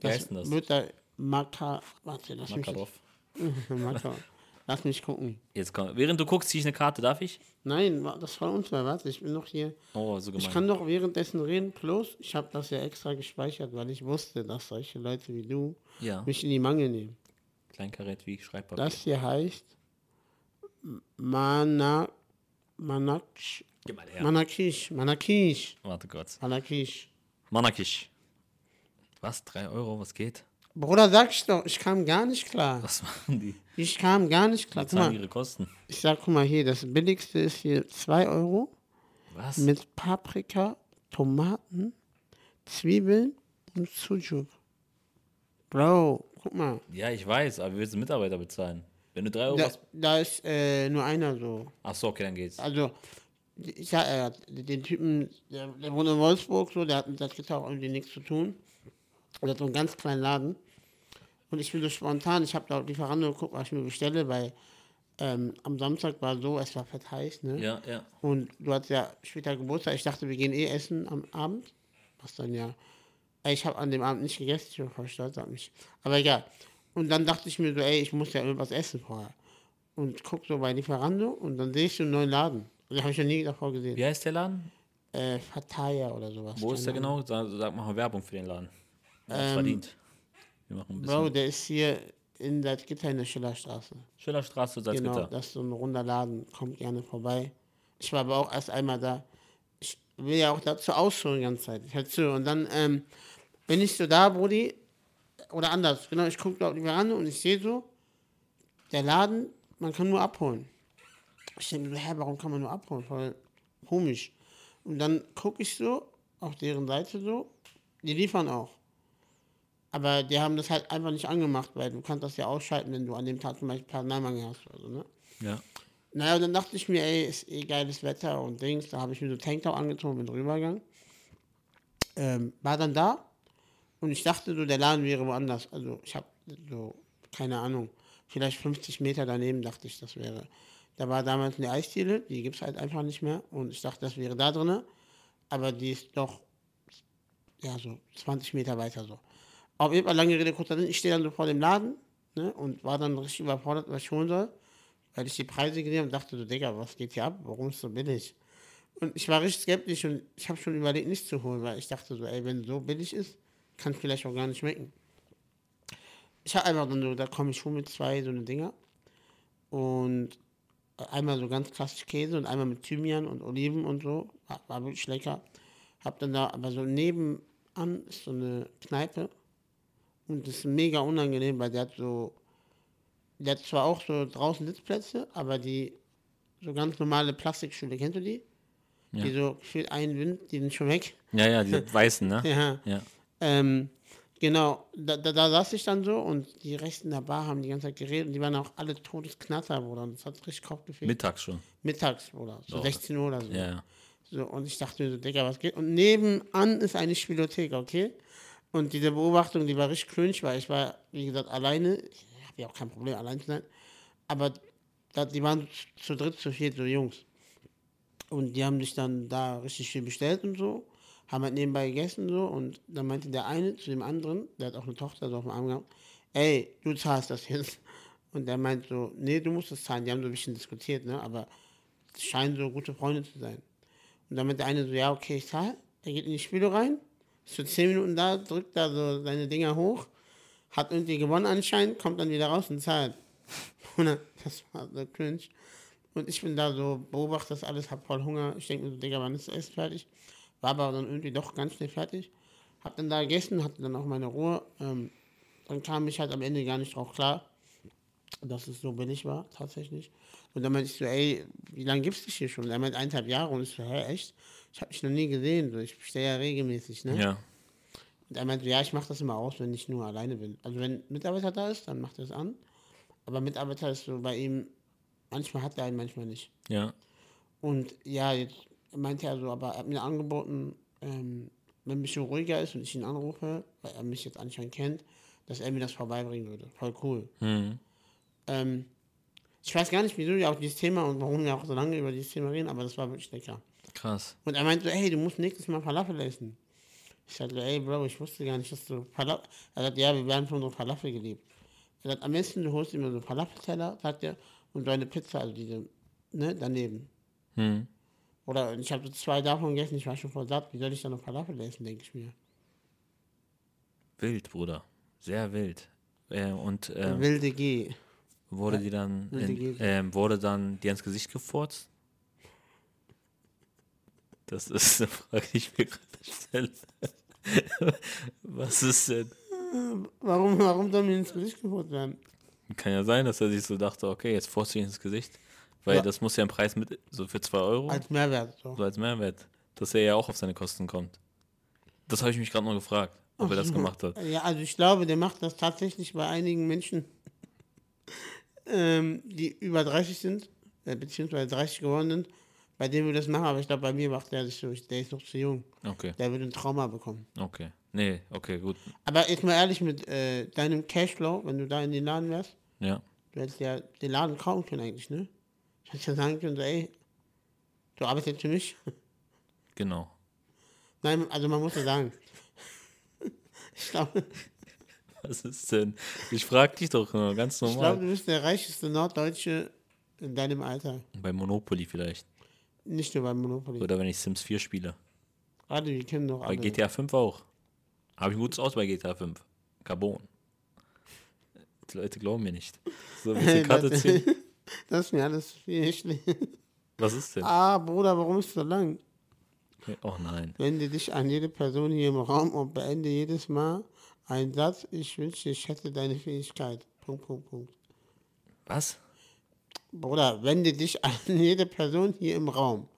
[0.00, 0.50] Wie heißt denn das?
[0.50, 0.84] Wird da
[1.18, 1.82] Maka.
[2.04, 2.48] Warte, lass.
[2.50, 2.98] Makarov.
[4.66, 5.40] Lass mich gucken.
[5.52, 5.96] Jetzt komm.
[5.96, 7.40] Während du guckst, ziehe ich eine Karte, darf ich?
[7.64, 8.84] Nein, das war unfair.
[8.84, 9.74] Warte, ich bin noch hier.
[9.94, 10.46] Oh, so gemein.
[10.46, 11.72] Ich kann doch währenddessen reden.
[11.72, 15.74] Plus, ich habe das ja extra gespeichert, weil ich wusste, dass solche Leute wie du
[15.98, 17.16] ja, mich in die Mangel nehmen.
[17.70, 18.84] Kleinkarett wie Schreibpapier.
[18.84, 19.64] Das hier heißt
[21.16, 22.08] Mana,
[22.76, 24.22] Manaksh, Gib mal her.
[24.22, 26.40] Manakish, Manakish, Warte kurz.
[26.40, 27.08] Manakish.
[27.50, 28.08] Manakisch.
[29.20, 29.44] Was?
[29.44, 29.98] 3 Euro?
[29.98, 30.44] Was geht?
[30.80, 32.82] Bruder, sag ich doch, ich kam gar nicht klar.
[32.82, 33.54] Was machen die?
[33.76, 34.86] Ich kam gar nicht klar.
[34.86, 35.68] Die zahlen mal, ihre Kosten.
[35.88, 38.70] ich sag, guck mal hier, das billigste ist hier 2 Euro
[39.34, 39.58] Was?
[39.58, 40.76] mit Paprika,
[41.10, 41.92] Tomaten,
[42.64, 43.34] Zwiebeln
[43.76, 44.46] und Sujuk.
[45.68, 46.80] Bro, guck mal.
[46.92, 48.82] Ja, ich weiß, aber wir müssen Mitarbeiter bezahlen.
[49.12, 49.78] Wenn du 3 Euro Da, was.
[49.92, 51.66] da ist äh, nur einer so.
[51.82, 52.58] Ach so, okay, dann geht's.
[52.58, 52.90] Also,
[53.56, 57.28] ich sag, äh, den Typen, der, der wohnt in Wolfsburg, so, der hat mit der
[57.28, 58.54] Gitter auch irgendwie nichts zu tun.
[59.42, 60.56] Der hat so einen ganz kleinen Laden.
[61.50, 64.28] Und ich bin so spontan, ich habe da auf Lieferando geguckt, was ich mir bestelle,
[64.28, 64.52] weil
[65.18, 67.58] ähm, am Samstag war so, es war fett heiß, ne?
[67.58, 68.04] Ja, ja.
[68.22, 69.94] Und du hattest ja später Geburtstag.
[69.94, 71.74] Ich dachte, wir gehen eh essen am Abend.
[72.22, 72.74] Was dann ja.
[73.44, 75.70] Ich habe an dem Abend nicht gegessen, ich bin voll stolz auf mich.
[76.02, 76.44] Aber egal.
[76.94, 79.32] Und dann dachte ich mir so, ey, ich muss ja irgendwas essen vorher.
[79.94, 82.66] Und guck so bei Lieferando und dann sehe ich so einen neuen Laden.
[82.90, 83.96] Den habe ich noch nie davor gesehen.
[83.96, 84.70] Wie heißt der Laden?
[85.12, 86.60] Äh, Fataya oder sowas.
[86.60, 87.22] Wo ist der genau?
[87.22, 88.68] Sag, sag mal Werbung für den Laden.
[89.28, 89.96] Ähm, verdient.
[90.70, 91.20] Wir machen ein bisschen.
[91.20, 92.00] Bro, der ist hier
[92.38, 93.96] in Salzgitter in der Schillerstraße.
[94.16, 95.12] Schillerstraße, Salzgitter.
[95.12, 96.46] Genau, das ist so ein runder Laden.
[96.52, 97.50] Kommt gerne vorbei.
[97.98, 99.24] Ich war aber auch erst einmal da.
[99.80, 101.82] Ich will ja auch dazu ausholen die ganze Zeit.
[101.84, 102.30] Ich halt zu.
[102.30, 103.02] Und dann ähm,
[103.66, 104.72] bin ich so da, Brudi.
[105.50, 106.08] Oder anders.
[106.08, 107.82] Genau, ich gucke die Veranda und ich sehe so,
[108.92, 109.48] der Laden,
[109.80, 110.68] man kann nur abholen.
[111.58, 113.04] Ich denke mir so, hä, warum kann man nur abholen?
[113.04, 113.34] Voll
[113.86, 114.32] komisch.
[114.84, 116.06] Und dann gucke ich so
[116.38, 117.50] auf deren Seite so,
[118.02, 118.70] die liefern auch.
[119.92, 123.06] Aber die haben das halt einfach nicht angemacht, weil du kannst das ja ausschalten, wenn
[123.06, 125.04] du an dem Tag zum Beispiel Personalmangel hast oder so, ne?
[125.40, 125.60] Ja.
[126.12, 128.90] Naja, und dann dachte ich mir, ey, ist eh geiles Wetter und Dings.
[128.90, 130.80] Da habe ich mir so Tanktop angezogen, bin rübergegangen.
[132.16, 133.24] Ähm, war dann da
[134.00, 135.68] und ich dachte so, der Laden wäre woanders.
[135.72, 136.26] Also ich habe
[136.68, 136.96] so,
[137.32, 137.90] keine Ahnung,
[138.26, 140.46] vielleicht 50 Meter daneben dachte ich, das wäre.
[140.96, 143.42] Da war damals eine Eisdiele, die gibt es halt einfach nicht mehr.
[143.50, 144.84] Und ich dachte, das wäre da drinne.
[145.48, 146.40] Aber die ist doch,
[147.62, 149.18] ja, so 20 Meter weiter so.
[149.80, 150.88] Auf jeden Fall lange Rede, kurzer Sinn.
[150.88, 151.96] Ich stehe dann so vor dem Laden
[152.34, 154.52] ne, und war dann richtig überfordert, was ich holen soll
[155.14, 157.38] weil ich die Preise gesehen habe und dachte so, Digga, was geht hier ab?
[157.42, 158.34] Warum ist so billig?
[159.00, 161.88] Und ich war richtig skeptisch und ich habe schon überlegt, nichts zu holen, weil ich
[161.88, 163.36] dachte so, ey, wenn so billig ist,
[163.76, 164.92] kann es vielleicht auch gar nicht schmecken.
[166.44, 168.72] Ich habe einfach dann so, da komme ich schon mit zwei so eine Dinger
[169.70, 170.38] und
[171.10, 174.84] einmal so ganz klassisch Käse und einmal mit Thymian und Oliven und so, war, war
[174.84, 175.42] wirklich lecker.
[176.04, 179.30] Hab dann da, aber so nebenan ist so eine Kneipe
[180.30, 182.32] und das ist mega unangenehm, weil der hat so
[183.38, 185.94] der hat zwar auch so draußen Sitzplätze, aber die
[186.62, 188.42] so ganz normale Plastikstühle, kennst du die?
[189.12, 189.24] Ja.
[189.24, 191.14] Die so gefühlt einen Wind, die sind schon weg.
[191.32, 192.42] Ja, ja, die weißen, ne?
[192.44, 192.78] Ja.
[192.84, 193.02] Ja.
[193.40, 193.88] Ähm,
[194.38, 197.70] genau, da, da, da saß ich dann so und die Rechten der Bar haben die
[197.70, 200.02] ganze Zeit geredet und die waren auch alle todesknatter, Bruder.
[200.02, 201.08] Und das hat richtig Kopf gefehlt.
[201.08, 201.60] Mittags schon.
[201.82, 202.60] Mittags, Bruder.
[202.68, 202.82] So Oh.
[202.82, 203.50] 16 Uhr oder so.
[203.50, 203.84] Ja, ja.
[204.30, 205.76] So, und ich dachte mir so, Digga, was geht?
[205.76, 208.12] Und nebenan ist eine Spielothek, okay?
[208.72, 211.96] Und diese Beobachtung, die war richtig cringe, weil ich war, wie gesagt, alleine.
[211.96, 213.62] Ich habe ja auch kein Problem, allein zu sein.
[214.28, 214.52] Aber
[215.12, 215.66] da, die waren
[216.00, 217.16] zu dritt, zu viert, so Jungs.
[218.28, 220.86] Und die haben sich dann da richtig viel bestellt und so.
[221.26, 222.46] Haben halt nebenbei gegessen so.
[222.46, 225.44] Und dann meinte der eine zu dem anderen, der hat auch eine Tochter so auf
[225.44, 225.92] dem Arm gehabt,
[226.32, 227.80] ey, du zahlst das jetzt.
[228.32, 230.04] Und der meint so, nee, du musst das zahlen.
[230.04, 231.20] Die haben so ein bisschen diskutiert, ne?
[231.20, 231.48] Aber
[232.14, 233.60] es scheinen so gute Freunde zu sein.
[234.28, 235.76] Und dann meint der eine so, ja, okay, ich zahle.
[236.04, 237.00] Er geht in die Spiele rein,
[237.44, 240.06] ist für 10 Minuten da, drückt da so seine Dinger hoch,
[240.70, 243.14] hat irgendwie gewonnen anscheinend, kommt dann wieder raus und zahlt.
[244.44, 245.40] Das war so cringe.
[246.14, 248.54] Und ich bin da so, beobachte das alles, hab voll Hunger.
[248.56, 250.06] Ich denke mir so, Digga, wann ist das Essen fertig?
[250.60, 252.30] War aber dann irgendwie doch ganz schnell fertig.
[252.82, 254.62] Hab dann da gegessen, hatte dann auch meine Ruhe.
[254.80, 255.10] Ähm,
[255.68, 257.44] dann kam ich halt am Ende gar nicht drauf klar,
[258.40, 260.10] dass es so billig war, tatsächlich.
[260.54, 262.68] Und dann meinte ich so, ey, wie lange gibt's dich hier schon?
[262.68, 264.34] Er meint eineinhalb Jahre und ich so, hä, echt?
[264.72, 267.16] Ich habe dich noch nie gesehen, so, ich bestelle ja regelmäßig, ne?
[267.18, 267.36] Ja.
[268.28, 270.56] Und er meinte, ja, ich mache das immer aus, wenn ich nur alleine bin.
[270.62, 272.54] Also wenn Mitarbeiter da ist, dann macht er es an.
[273.26, 274.68] Aber Mitarbeiter ist so bei ihm,
[275.30, 276.50] manchmal hat er einen, manchmal nicht.
[276.68, 276.94] Ja.
[277.60, 278.54] Und ja, jetzt
[278.94, 281.50] meinte er so, aber er hat mir angeboten, ähm,
[281.84, 285.04] wenn ein bisschen ruhiger ist und ich ihn anrufe, weil er mich jetzt anscheinend kennt,
[285.46, 286.68] dass er mir das vorbeibringen würde.
[286.74, 287.28] Voll cool.
[287.40, 287.78] Mhm.
[288.46, 288.84] Ähm,
[289.62, 291.98] Ich weiß gar nicht, wieso wir auch dieses Thema und warum wir auch so lange
[291.98, 293.60] über dieses Thema reden, aber das war wirklich lecker.
[294.00, 294.36] Krass.
[294.44, 296.56] Und er meinte so, ey, du musst nächstes Mal Falafel essen.
[297.26, 299.44] Ich sagte, ey, Bro, ich wusste gar nicht, dass du Falafel...
[299.74, 301.44] Er sagt, ja, wir werden von so Falafel geliebt.
[302.02, 304.36] Er sagt, am besten du holst immer so Falafelteller, sagt er,
[304.72, 305.84] und so eine Pizza, also diese,
[306.32, 307.08] ne, daneben.
[307.56, 307.86] Hm.
[308.46, 310.72] Oder ich habe zwei davon gegessen, ich war schon voll satt.
[310.72, 312.32] Wie soll ich dann noch Falafel essen, denke ich mir.
[314.18, 314.82] Wild, Bruder.
[315.18, 315.88] Sehr wild.
[316.30, 317.90] Äh, und ähm, Wilde G.
[318.48, 321.89] wurde die dann in, ähm, wurde dann dir ins Gesicht gefurzt?
[324.50, 326.70] Das ist eine Frage, die ich mir gerade stelle.
[328.42, 329.30] Was ist denn?
[330.20, 332.18] Warum, warum soll mir ins Gesicht gefurzt werden?
[332.76, 335.32] Kann ja sein, dass er sich so dachte, okay, jetzt furzt ich ins Gesicht.
[335.84, 336.02] Weil Ja.
[336.02, 338.56] das muss ja ein Preis mit, so für 2 Euro, Als Mehrwert.
[338.62, 338.74] So.
[338.76, 339.46] so als Mehrwert.
[339.76, 341.18] Dass er ja auch auf seine Kosten kommt.
[342.08, 344.22] Das habe ich mich gerade noch gefragt, ob er das gemacht hat.
[344.24, 347.04] Ja, also ich glaube, der macht das tatsächlich bei einigen Menschen,
[348.66, 350.48] ähm, die über 30 sind,
[350.84, 352.28] äh, beziehungsweise 30 geworden sind,
[352.80, 355.00] bei denen wir das machen, aber ich glaube, bei mir macht der sich so, der
[355.02, 355.62] ist noch zu jung.
[355.84, 357.26] Okay, Der würde ein Trauma bekommen.
[357.38, 357.70] okay.
[357.92, 358.76] Nee, okay, gut.
[359.04, 362.56] Aber jetzt mal ehrlich mit äh, deinem Cashflow, wenn du da in den Laden wärst,
[362.78, 365.28] Ja, du hättest ja den Laden kaufen können eigentlich, ne?
[365.84, 366.88] Ich hätte ja sagen können, so, ey,
[367.96, 368.76] du arbeitest jetzt für mich.
[369.74, 370.08] genau.
[371.02, 372.12] Nein, also man muss ja sagen,
[373.74, 374.24] ich glaube,
[375.22, 375.94] Was ist denn?
[376.30, 377.98] Ich frage dich doch nur ganz ich glaube, normal.
[377.98, 379.70] du bist der reicheste Norddeutsche
[380.20, 381.02] in deinem Alter.
[381.20, 382.24] Bei Monopoly vielleicht.
[382.90, 383.80] Nicht nur beim Monopoly.
[383.80, 384.94] Oder wenn ich Sims 4 spiele.
[385.68, 386.56] Gerade, wir kennen doch Bei alle.
[386.56, 387.42] GTA 5 auch.
[388.16, 389.40] Habe ich ein gutes Aus bei GTA 5.
[389.84, 390.18] Carbon.
[391.88, 392.80] Die Leute glauben mir nicht.
[393.22, 394.24] So bisschen Karte das, ziehen.
[394.88, 396.36] das ist mir alles viel schlecht.
[396.98, 397.44] Was ist denn?
[397.44, 398.98] Ah, Bruder, warum ist so lang?
[400.02, 400.54] Oh nein.
[400.58, 403.84] Wende dich an jede Person hier im Raum und beende jedes Mal
[404.26, 404.86] einen Satz.
[404.90, 406.84] Ich wünschte, ich hätte deine Fähigkeit.
[407.00, 407.72] Punkt, Punkt, Punkt.
[408.66, 408.98] Was?
[409.92, 412.88] Bruder, wende dich an jede Person hier im Raum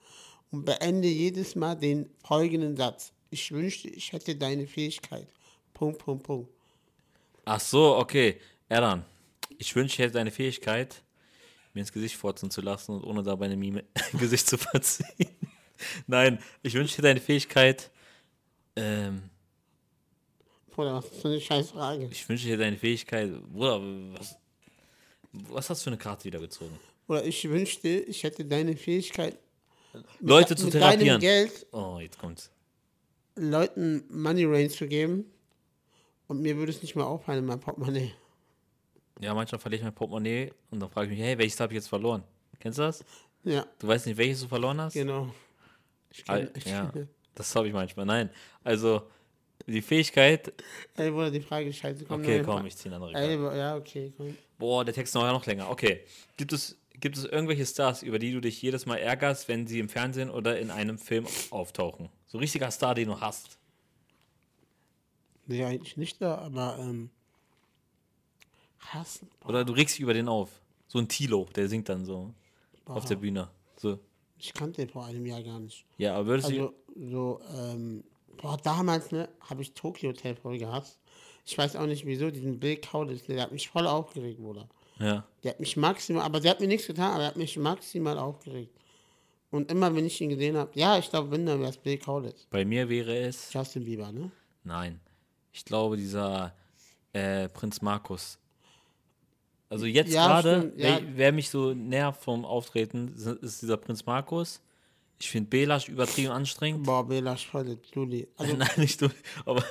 [0.50, 3.12] und beende jedes Mal den folgenden Satz.
[3.30, 5.26] Ich wünschte, ich hätte deine Fähigkeit.
[5.72, 6.50] Punkt, Punkt, Punkt.
[7.44, 8.40] Ach so, okay.
[8.68, 9.04] Erdan,
[9.58, 11.02] ich wünsche, ich hätte deine Fähigkeit,
[11.72, 15.30] mir ins Gesicht furzen zu lassen und ohne dabei eine Mime im Gesicht zu verziehen.
[16.06, 17.90] Nein, ich wünsche, ich hätte deine Fähigkeit,
[18.76, 19.30] ähm,
[20.70, 22.08] Bruder, was ist für eine scheiß Frage?
[22.10, 23.80] ich wünsche, ich hätte deine Fähigkeit, Bruder,
[24.18, 24.38] was,
[25.32, 26.78] was hast du für eine Karte wieder gezogen?
[27.08, 29.38] Oder ich wünschte, ich hätte deine Fähigkeit,
[30.20, 31.20] Leute mit zu deinem therapieren.
[31.20, 32.50] Geld Oh, jetzt kommt's.
[33.34, 35.24] Leuten Money Range zu geben
[36.28, 38.12] und mir würde es nicht mehr auffallen in meinem Portemonnaie.
[39.20, 41.76] Ja, manchmal verliere ich mein Portemonnaie und dann frage ich mich, hey, welches habe ich
[41.76, 42.22] jetzt verloren?
[42.60, 43.04] Kennst du das?
[43.44, 44.94] Ja, Du weißt nicht, welches du verloren hast?
[44.94, 45.32] genau.
[46.10, 46.92] Ich kenn, ich ja,
[47.34, 48.04] das habe ich manchmal.
[48.06, 48.30] Nein,
[48.62, 49.02] also
[49.66, 50.52] die Fähigkeit.
[50.96, 52.04] Ey, Bruder, die Frage scheiße.
[52.04, 53.58] Komm, Okay, komm, ich ziehe eine andere Ey, Karte.
[53.58, 54.36] Ja, okay, komm.
[54.58, 55.70] Boah, der Text ist noch, ja noch länger.
[55.70, 56.04] Okay,
[56.36, 59.78] gibt es, gibt es irgendwelche Stars, über die du dich jedes Mal ärgerst, wenn sie
[59.78, 62.08] im Fernsehen oder in einem Film auftauchen?
[62.26, 63.58] So richtiger Star, den du hast.
[65.46, 67.10] Nee, eigentlich nicht da, aber ähm,
[68.78, 69.28] hassen.
[69.40, 70.50] Boah, Oder du regst dich über den auf.
[70.88, 72.32] So ein Tilo, der singt dann so
[72.84, 73.48] auf der Bühne.
[73.76, 73.98] So.
[74.38, 75.84] ich kannte den vor einem Jahr gar nicht.
[75.98, 78.04] Ja, aber würdest Also, so, ähm,
[78.40, 80.98] boah, damals, ne, habe ich Tokyo Hotel voll gehasst.
[81.44, 84.68] Ich weiß auch nicht wieso, diesen Bill Kaulitz, der hat mich voll aufgeregt, Bruder.
[84.98, 85.24] Ja.
[85.42, 88.18] Der hat mich maximal, aber der hat mir nichts getan, aber er hat mich maximal
[88.18, 88.72] aufgeregt.
[89.50, 91.98] Und immer, wenn ich ihn gesehen habe, ja, ich glaube, wenn, dann wäre es Bill
[91.98, 92.46] Kaulitz.
[92.50, 93.52] Bei mir wäre es.
[93.52, 94.30] Justin Bieber, ne?
[94.64, 95.00] Nein.
[95.52, 96.54] Ich glaube, dieser
[97.12, 98.38] äh, Prinz Markus.
[99.68, 101.00] Also jetzt Ja, gerade, ja.
[101.00, 104.60] wer, wer mich so nervt vom Auftreten, ist dieser Prinz Markus.
[105.22, 106.82] Ich finde Belasch übertrieben anstrengend.
[106.82, 108.26] Boah, Bela voll Dulli.
[108.36, 109.08] Also, Nein, nicht du,
[109.46, 109.62] aber.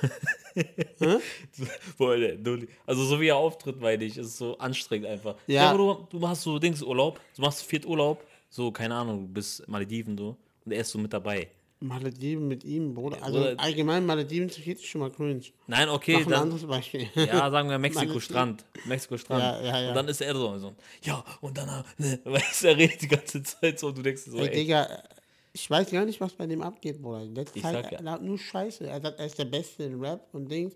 [1.99, 2.69] Der Dulli.
[2.85, 5.35] Also so wie er auftritt, meine ich, ist so anstrengend einfach.
[5.47, 5.71] Ja.
[5.71, 9.27] aber du, du machst so Dings Urlaub, du machst viert Urlaub, so, keine Ahnung, du
[9.27, 11.49] bist Malediven so und er ist so mit dabei.
[11.81, 13.21] Malediven mit ihm, Bruder.
[13.21, 13.55] Also, Bruder.
[13.59, 15.41] allgemein Malediven zu viert ist schon mal cringe.
[15.67, 16.41] Nein, okay, Mach ein dann.
[16.43, 17.09] anderes Beispiel.
[17.15, 18.21] Ja, sagen wir Mexiko Malediven.
[18.21, 18.65] Strand.
[18.85, 19.43] Mexiko Strand.
[19.43, 19.89] Ja, ja, ja.
[19.89, 23.09] Und dann ist er so, so ja, und dann, ne, weißt du, er redet die
[23.09, 24.87] ganze Zeit so und du denkst so, Ey, ey, Digga,
[25.53, 27.25] ich weiß gar nicht, was bei dem abgeht, Bruder.
[27.25, 28.17] Die letzte Ich Zeit, ja.
[28.19, 28.87] nur Scheiße.
[28.87, 30.73] Er sagt, er ist der Beste in Rap und Dings.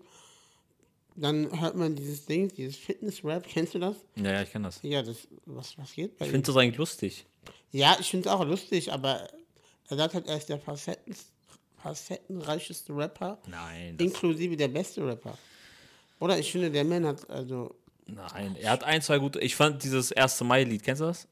[1.18, 3.46] Dann hört man dieses Ding, dieses Fitness-Rap.
[3.48, 3.96] Kennst du das?
[4.16, 4.80] ja, ja, ich kann das.
[4.82, 7.24] Digga, das, was, was geht bei Ich finde das eigentlich lustig.
[7.72, 9.26] Ja, ich finde es auch lustig, aber
[9.88, 11.14] er sagt halt, er ist der Facetten,
[11.82, 15.38] facettenreicheste Rapper, Nein, inklusive der beste Rapper.
[16.18, 17.74] Oder ich finde, der Mann hat, also,
[18.06, 21.28] nein, er hat ein, zwei gute, ich fand dieses erste Mai-Lied, kennst du das?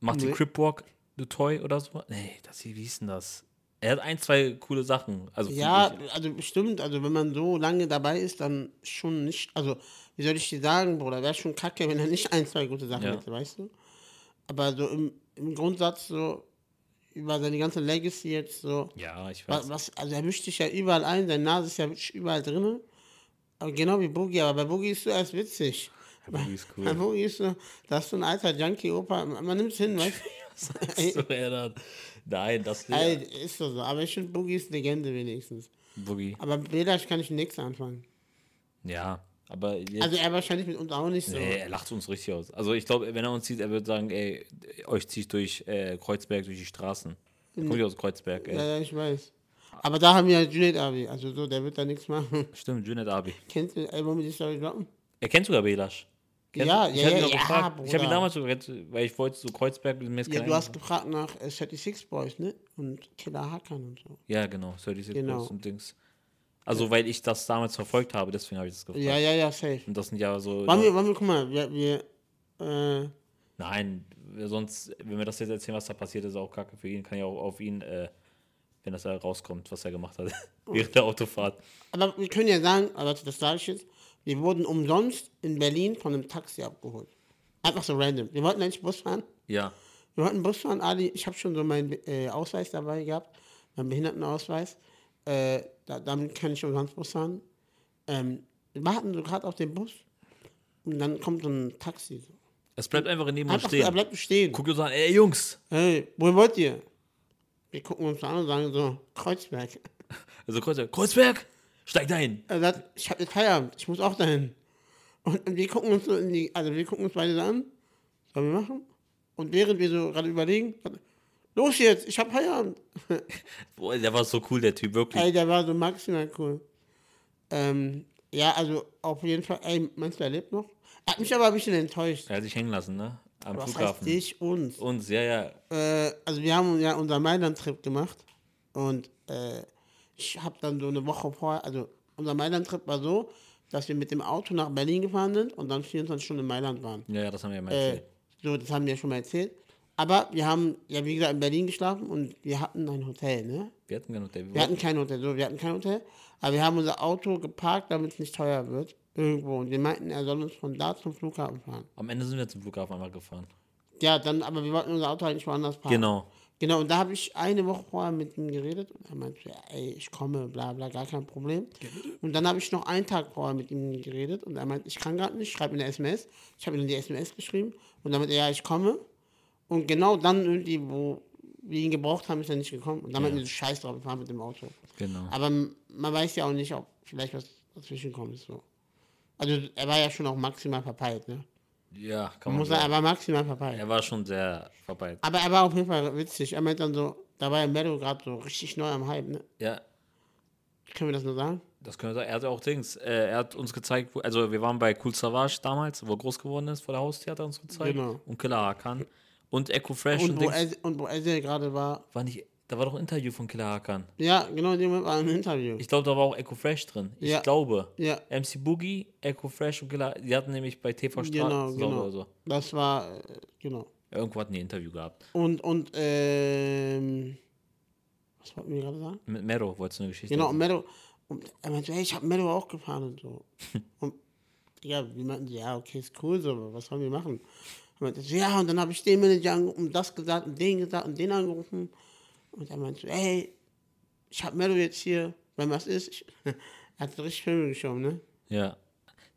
[0.00, 0.32] Macht die Nee.
[0.32, 0.84] Crip Walk,
[1.18, 2.02] The Toy oder so?
[2.08, 3.44] Nee, das hier, wie hieß denn das?
[3.80, 5.30] Er hat ein, zwei coole Sachen.
[5.34, 9.76] Also ja, also bestimmt, also wenn man so lange dabei ist, dann schon nicht, also,
[10.16, 12.86] wie soll ich dir sagen, Bruder, wäre schon kacke, wenn er nicht ein, zwei gute
[12.86, 13.12] Sachen Ja.
[13.12, 13.70] hätte, weißt du?
[14.46, 16.44] Aber so im, im Grundsatz so
[17.14, 18.90] über seine ganze Legacy jetzt so.
[18.94, 19.68] Ja, ich weiß.
[19.68, 22.80] was, also er mischt sich ja überall ein, seine Nase ist ja überall drin.
[23.58, 25.90] Aber genau wie Boogie, aber bei Boogie ist so erst witzig.
[26.52, 26.94] Ist cool.
[26.94, 27.54] Boogie ist so,
[27.88, 30.20] das ist so ein alter Junkie-Opa, man nimmt es hin, weißt
[30.56, 31.12] du?
[31.12, 31.22] so.
[32.28, 32.98] Nein, das nicht.
[32.98, 33.80] Ey, ist so so.
[33.82, 35.70] Aber ich finde, Boogie ist Legende wenigstens.
[35.94, 36.34] Boogie.
[36.38, 38.04] Aber mit Belash kann ich nichts anfangen.
[38.84, 41.36] Ja, aber Also er wahrscheinlich mit uns auch nicht so.
[41.36, 42.50] nee, er lacht uns richtig aus.
[42.50, 44.44] Also ich glaube, wenn er uns sieht, er wird sagen, ey,
[44.86, 47.16] euch ziehe ich durch äh, Kreuzberg, durch die Straßen.
[47.56, 48.56] Er kommt ja aus Kreuzberg, ey.
[48.56, 49.32] Ja, ja, ich weiß.
[49.82, 52.46] Aber da haben wir ja Junaid Abi, also so, der wird da nichts machen.
[52.54, 53.34] Stimmt, Junet Abi.
[53.48, 54.86] Kennst du, ey, wollen wir die Story droppen?
[55.20, 56.06] Er kennt sogar Belasch.
[56.56, 56.94] Kennst Ja, du?
[56.94, 57.26] ich ja, ja, ja.
[57.84, 60.72] Ich habe ihn damals so weil ich wollte so Kreuzberg, mir ist Ja, du hast
[60.72, 62.54] gefragt nach äh, 36 Boys, ne?
[62.76, 64.18] Und Killer Hakan und so.
[64.26, 65.38] Ja, genau, 36 Genau.
[65.38, 65.94] Boys und Dings.
[66.64, 69.04] Also, weil ich das damals verfolgt habe, deswegen habe ich das gefragt.
[69.04, 69.82] Ja, ja, ja, safe.
[69.86, 70.66] Und das sind ja so.
[70.66, 72.04] Wollen wir, wollen wir, guck mal, wir, wir
[72.58, 73.08] äh,
[73.58, 74.04] Nein,
[74.44, 77.18] sonst, wenn wir das jetzt erzählen, was da passiert ist, auch kacke für ihn, kann
[77.18, 78.08] ja auch auf ihn, äh,
[78.82, 80.30] wenn das da rauskommt, was er gemacht hat
[80.66, 81.58] während der Autofahrt.
[81.92, 83.86] aber wir können ja sagen, aber das sage ich jetzt,
[84.26, 87.08] wir wurden umsonst in Berlin von einem Taxi abgeholt.
[87.62, 88.28] Einfach so random.
[88.32, 89.22] Wir wollten eigentlich Bus fahren.
[89.46, 89.72] Ja,
[90.16, 93.34] Wir wollten Bus fahren, Ali, ich habe schon so meinen äh, Ausweis dabei gehabt,
[93.76, 94.76] meinen Behindertenausweis.
[95.24, 97.40] Äh, da, damit kann ich umsonst Bus fahren.
[98.08, 99.92] Ähm, wir warten so gerade auf den Bus
[100.84, 102.20] und dann kommt so ein Taxi.
[102.74, 103.94] Es bleibt einfach neben uns Einfach so, er stehen.
[103.94, 104.52] bleibt stehen.
[104.52, 106.82] Guckt uns an, ey Jungs, Hey, wohin wollt ihr?
[107.70, 109.70] Wir gucken uns an und sagen so, Kreuzberg.
[110.48, 111.46] also Kreuzberg, Kreuzberg,
[111.86, 112.44] steigt ein.
[112.48, 114.54] Er sagt, ich habe jetzt Feierabend, ich muss auch dahin.
[115.22, 117.64] Und, wir gucken uns so in die, also wir gucken uns beide so an,
[118.24, 118.82] was sollen wir machen?
[119.36, 120.92] Und während wir so gerade überlegen, er,
[121.54, 122.78] los jetzt, ich habe Feierabend.
[123.76, 125.22] Boah, der war so cool, der Typ, wirklich.
[125.22, 126.60] Ey, der war so maximal cool.
[127.50, 130.68] Ähm, ja, also auf jeden Fall, ey, meinst du, er lebt noch?
[131.06, 132.28] Er hat mich aber ein bisschen enttäuscht.
[132.28, 133.18] Er hat sich hängen lassen, ne?
[133.44, 134.04] Am Was heißt Flughafen.
[134.06, 134.78] dich, uns?
[134.78, 135.52] Uns, ja, ja.
[135.70, 138.24] Äh, also wir haben ja unseren Mailand-Trip gemacht
[138.72, 139.62] und äh,
[140.16, 143.28] ich habe dann so eine Woche vorher, also unser Mailand-Trip war so,
[143.70, 146.82] dass wir mit dem Auto nach Berlin gefahren sind und dann 24 Stunden in Mailand
[146.82, 147.04] waren.
[147.08, 148.04] Ja, ja, das haben wir ja mal Äh, erzählt.
[148.42, 149.52] so, das haben wir ja schon mal erzählt.
[149.98, 153.70] Aber wir haben ja, wie gesagt, in Berlin geschlafen und wir hatten ein Hotel, ne?
[153.86, 156.02] Wir hatten gar nicht, der Wir hatten kein Hotel, so, wir hatten kein Hotel,
[156.40, 159.58] aber wir haben unser Auto geparkt, damit es nicht teuer wird, irgendwo.
[159.58, 161.84] Und wir meinten, er soll uns von da zum Flughafen fahren.
[161.96, 163.46] Am Ende sind wir zum Flughafen einmal gefahren.
[164.02, 165.94] Ja, dann, aber wir wollten unser Auto eigentlich woanders parken.
[165.96, 166.26] Genau.
[166.58, 169.54] Genau, und da habe ich eine Woche vorher mit ihm geredet und er meinte, ja,
[169.74, 171.66] ey, ich komme, bla bla, gar kein Problem.
[172.22, 174.94] Und dann habe ich noch einen Tag vorher mit ihm geredet und er meinte, ich
[174.94, 176.28] kann gerade nicht, schreib mir eine SMS.
[176.58, 178.98] Ich habe ihm dann die SMS geschrieben und damit er, ja, ich komme.
[179.68, 181.20] Und genau dann irgendwie, wo
[181.62, 183.02] wir ihn gebraucht haben, ist er nicht gekommen.
[183.02, 184.68] Und dann meinten wir, so, scheiß drauf, fahren mit dem Auto.
[184.96, 185.28] Genau.
[185.30, 188.38] Aber man weiß ja auch nicht, ob vielleicht was dazwischen kommt.
[188.38, 188.62] So.
[189.36, 191.44] Also er war ja schon auch maximal verpeilt, ne?
[191.98, 193.78] Ja, kann Man muss sagen, er war maximal verpeilt.
[193.78, 195.18] Er war schon sehr vorbei.
[195.20, 196.52] Aber er war auf jeden Fall witzig.
[196.52, 199.40] Er meinte dann so, da war ja Meadow gerade so richtig neu am Hype, ne?
[199.58, 199.80] Ja,
[200.94, 201.60] Können wir das nur sagen?
[201.80, 202.28] das können wir sagen.
[202.28, 202.96] Er hat auch Dings.
[202.96, 206.18] Äh, er hat uns gezeigt, wo, also wir waren bei Cool Savage damals, wo er
[206.18, 207.94] groß geworden ist, vor der Haustür hat er uns gezeigt.
[207.94, 208.20] Genau.
[208.26, 209.04] Und Killer Hakan.
[209.50, 210.54] Und Echo Fresh und, Und wo, Dings.
[210.56, 212.04] El, und wo Elsie gerade war.
[212.12, 214.04] War nicht, da war doch ein Interview von Killer Hakan.
[214.18, 215.76] Ja, genau, in dem Moment war ein Interview.
[215.78, 217.12] Ich glaube, da war auch Echo Fresh drin.
[217.20, 217.40] Ich Ja.
[217.40, 217.92] glaube.
[217.96, 222.02] ja, MC Boogie, Echo Fresh und Killer, die hatten nämlich bei TV Straße genau, genau.
[222.02, 222.26] oder so.
[222.44, 223.22] Das war, äh,
[223.60, 223.86] genau.
[224.10, 225.24] Irgendwo hatten die ein Interview gehabt.
[225.32, 227.36] Und, und, ähm,
[228.40, 229.20] was wollten wir gerade sagen?
[229.26, 230.58] Mit Mero wolltest du eine Geschichte Genau, und?
[230.58, 230.84] Meadow,
[231.28, 233.44] und er meinte, hey, ich habe Meadow auch gefahren und so.
[234.00, 234.14] und,
[234.82, 237.40] ja, wir meinten, ja, okay, ist cool so, aber was sollen wir machen?
[238.00, 240.78] Er meinte, so, ja, und dann habe ich den Manager angerufen, das gesagt und den
[240.78, 241.90] gesagt und den angerufen.
[242.56, 243.52] Und er meinte, hey,
[244.30, 246.08] ich habe Meadow jetzt hier, wenn was ist.
[246.08, 246.54] Ich, er
[246.98, 248.20] hat richtig Filme geschoben, ne?
[248.48, 248.76] Ja.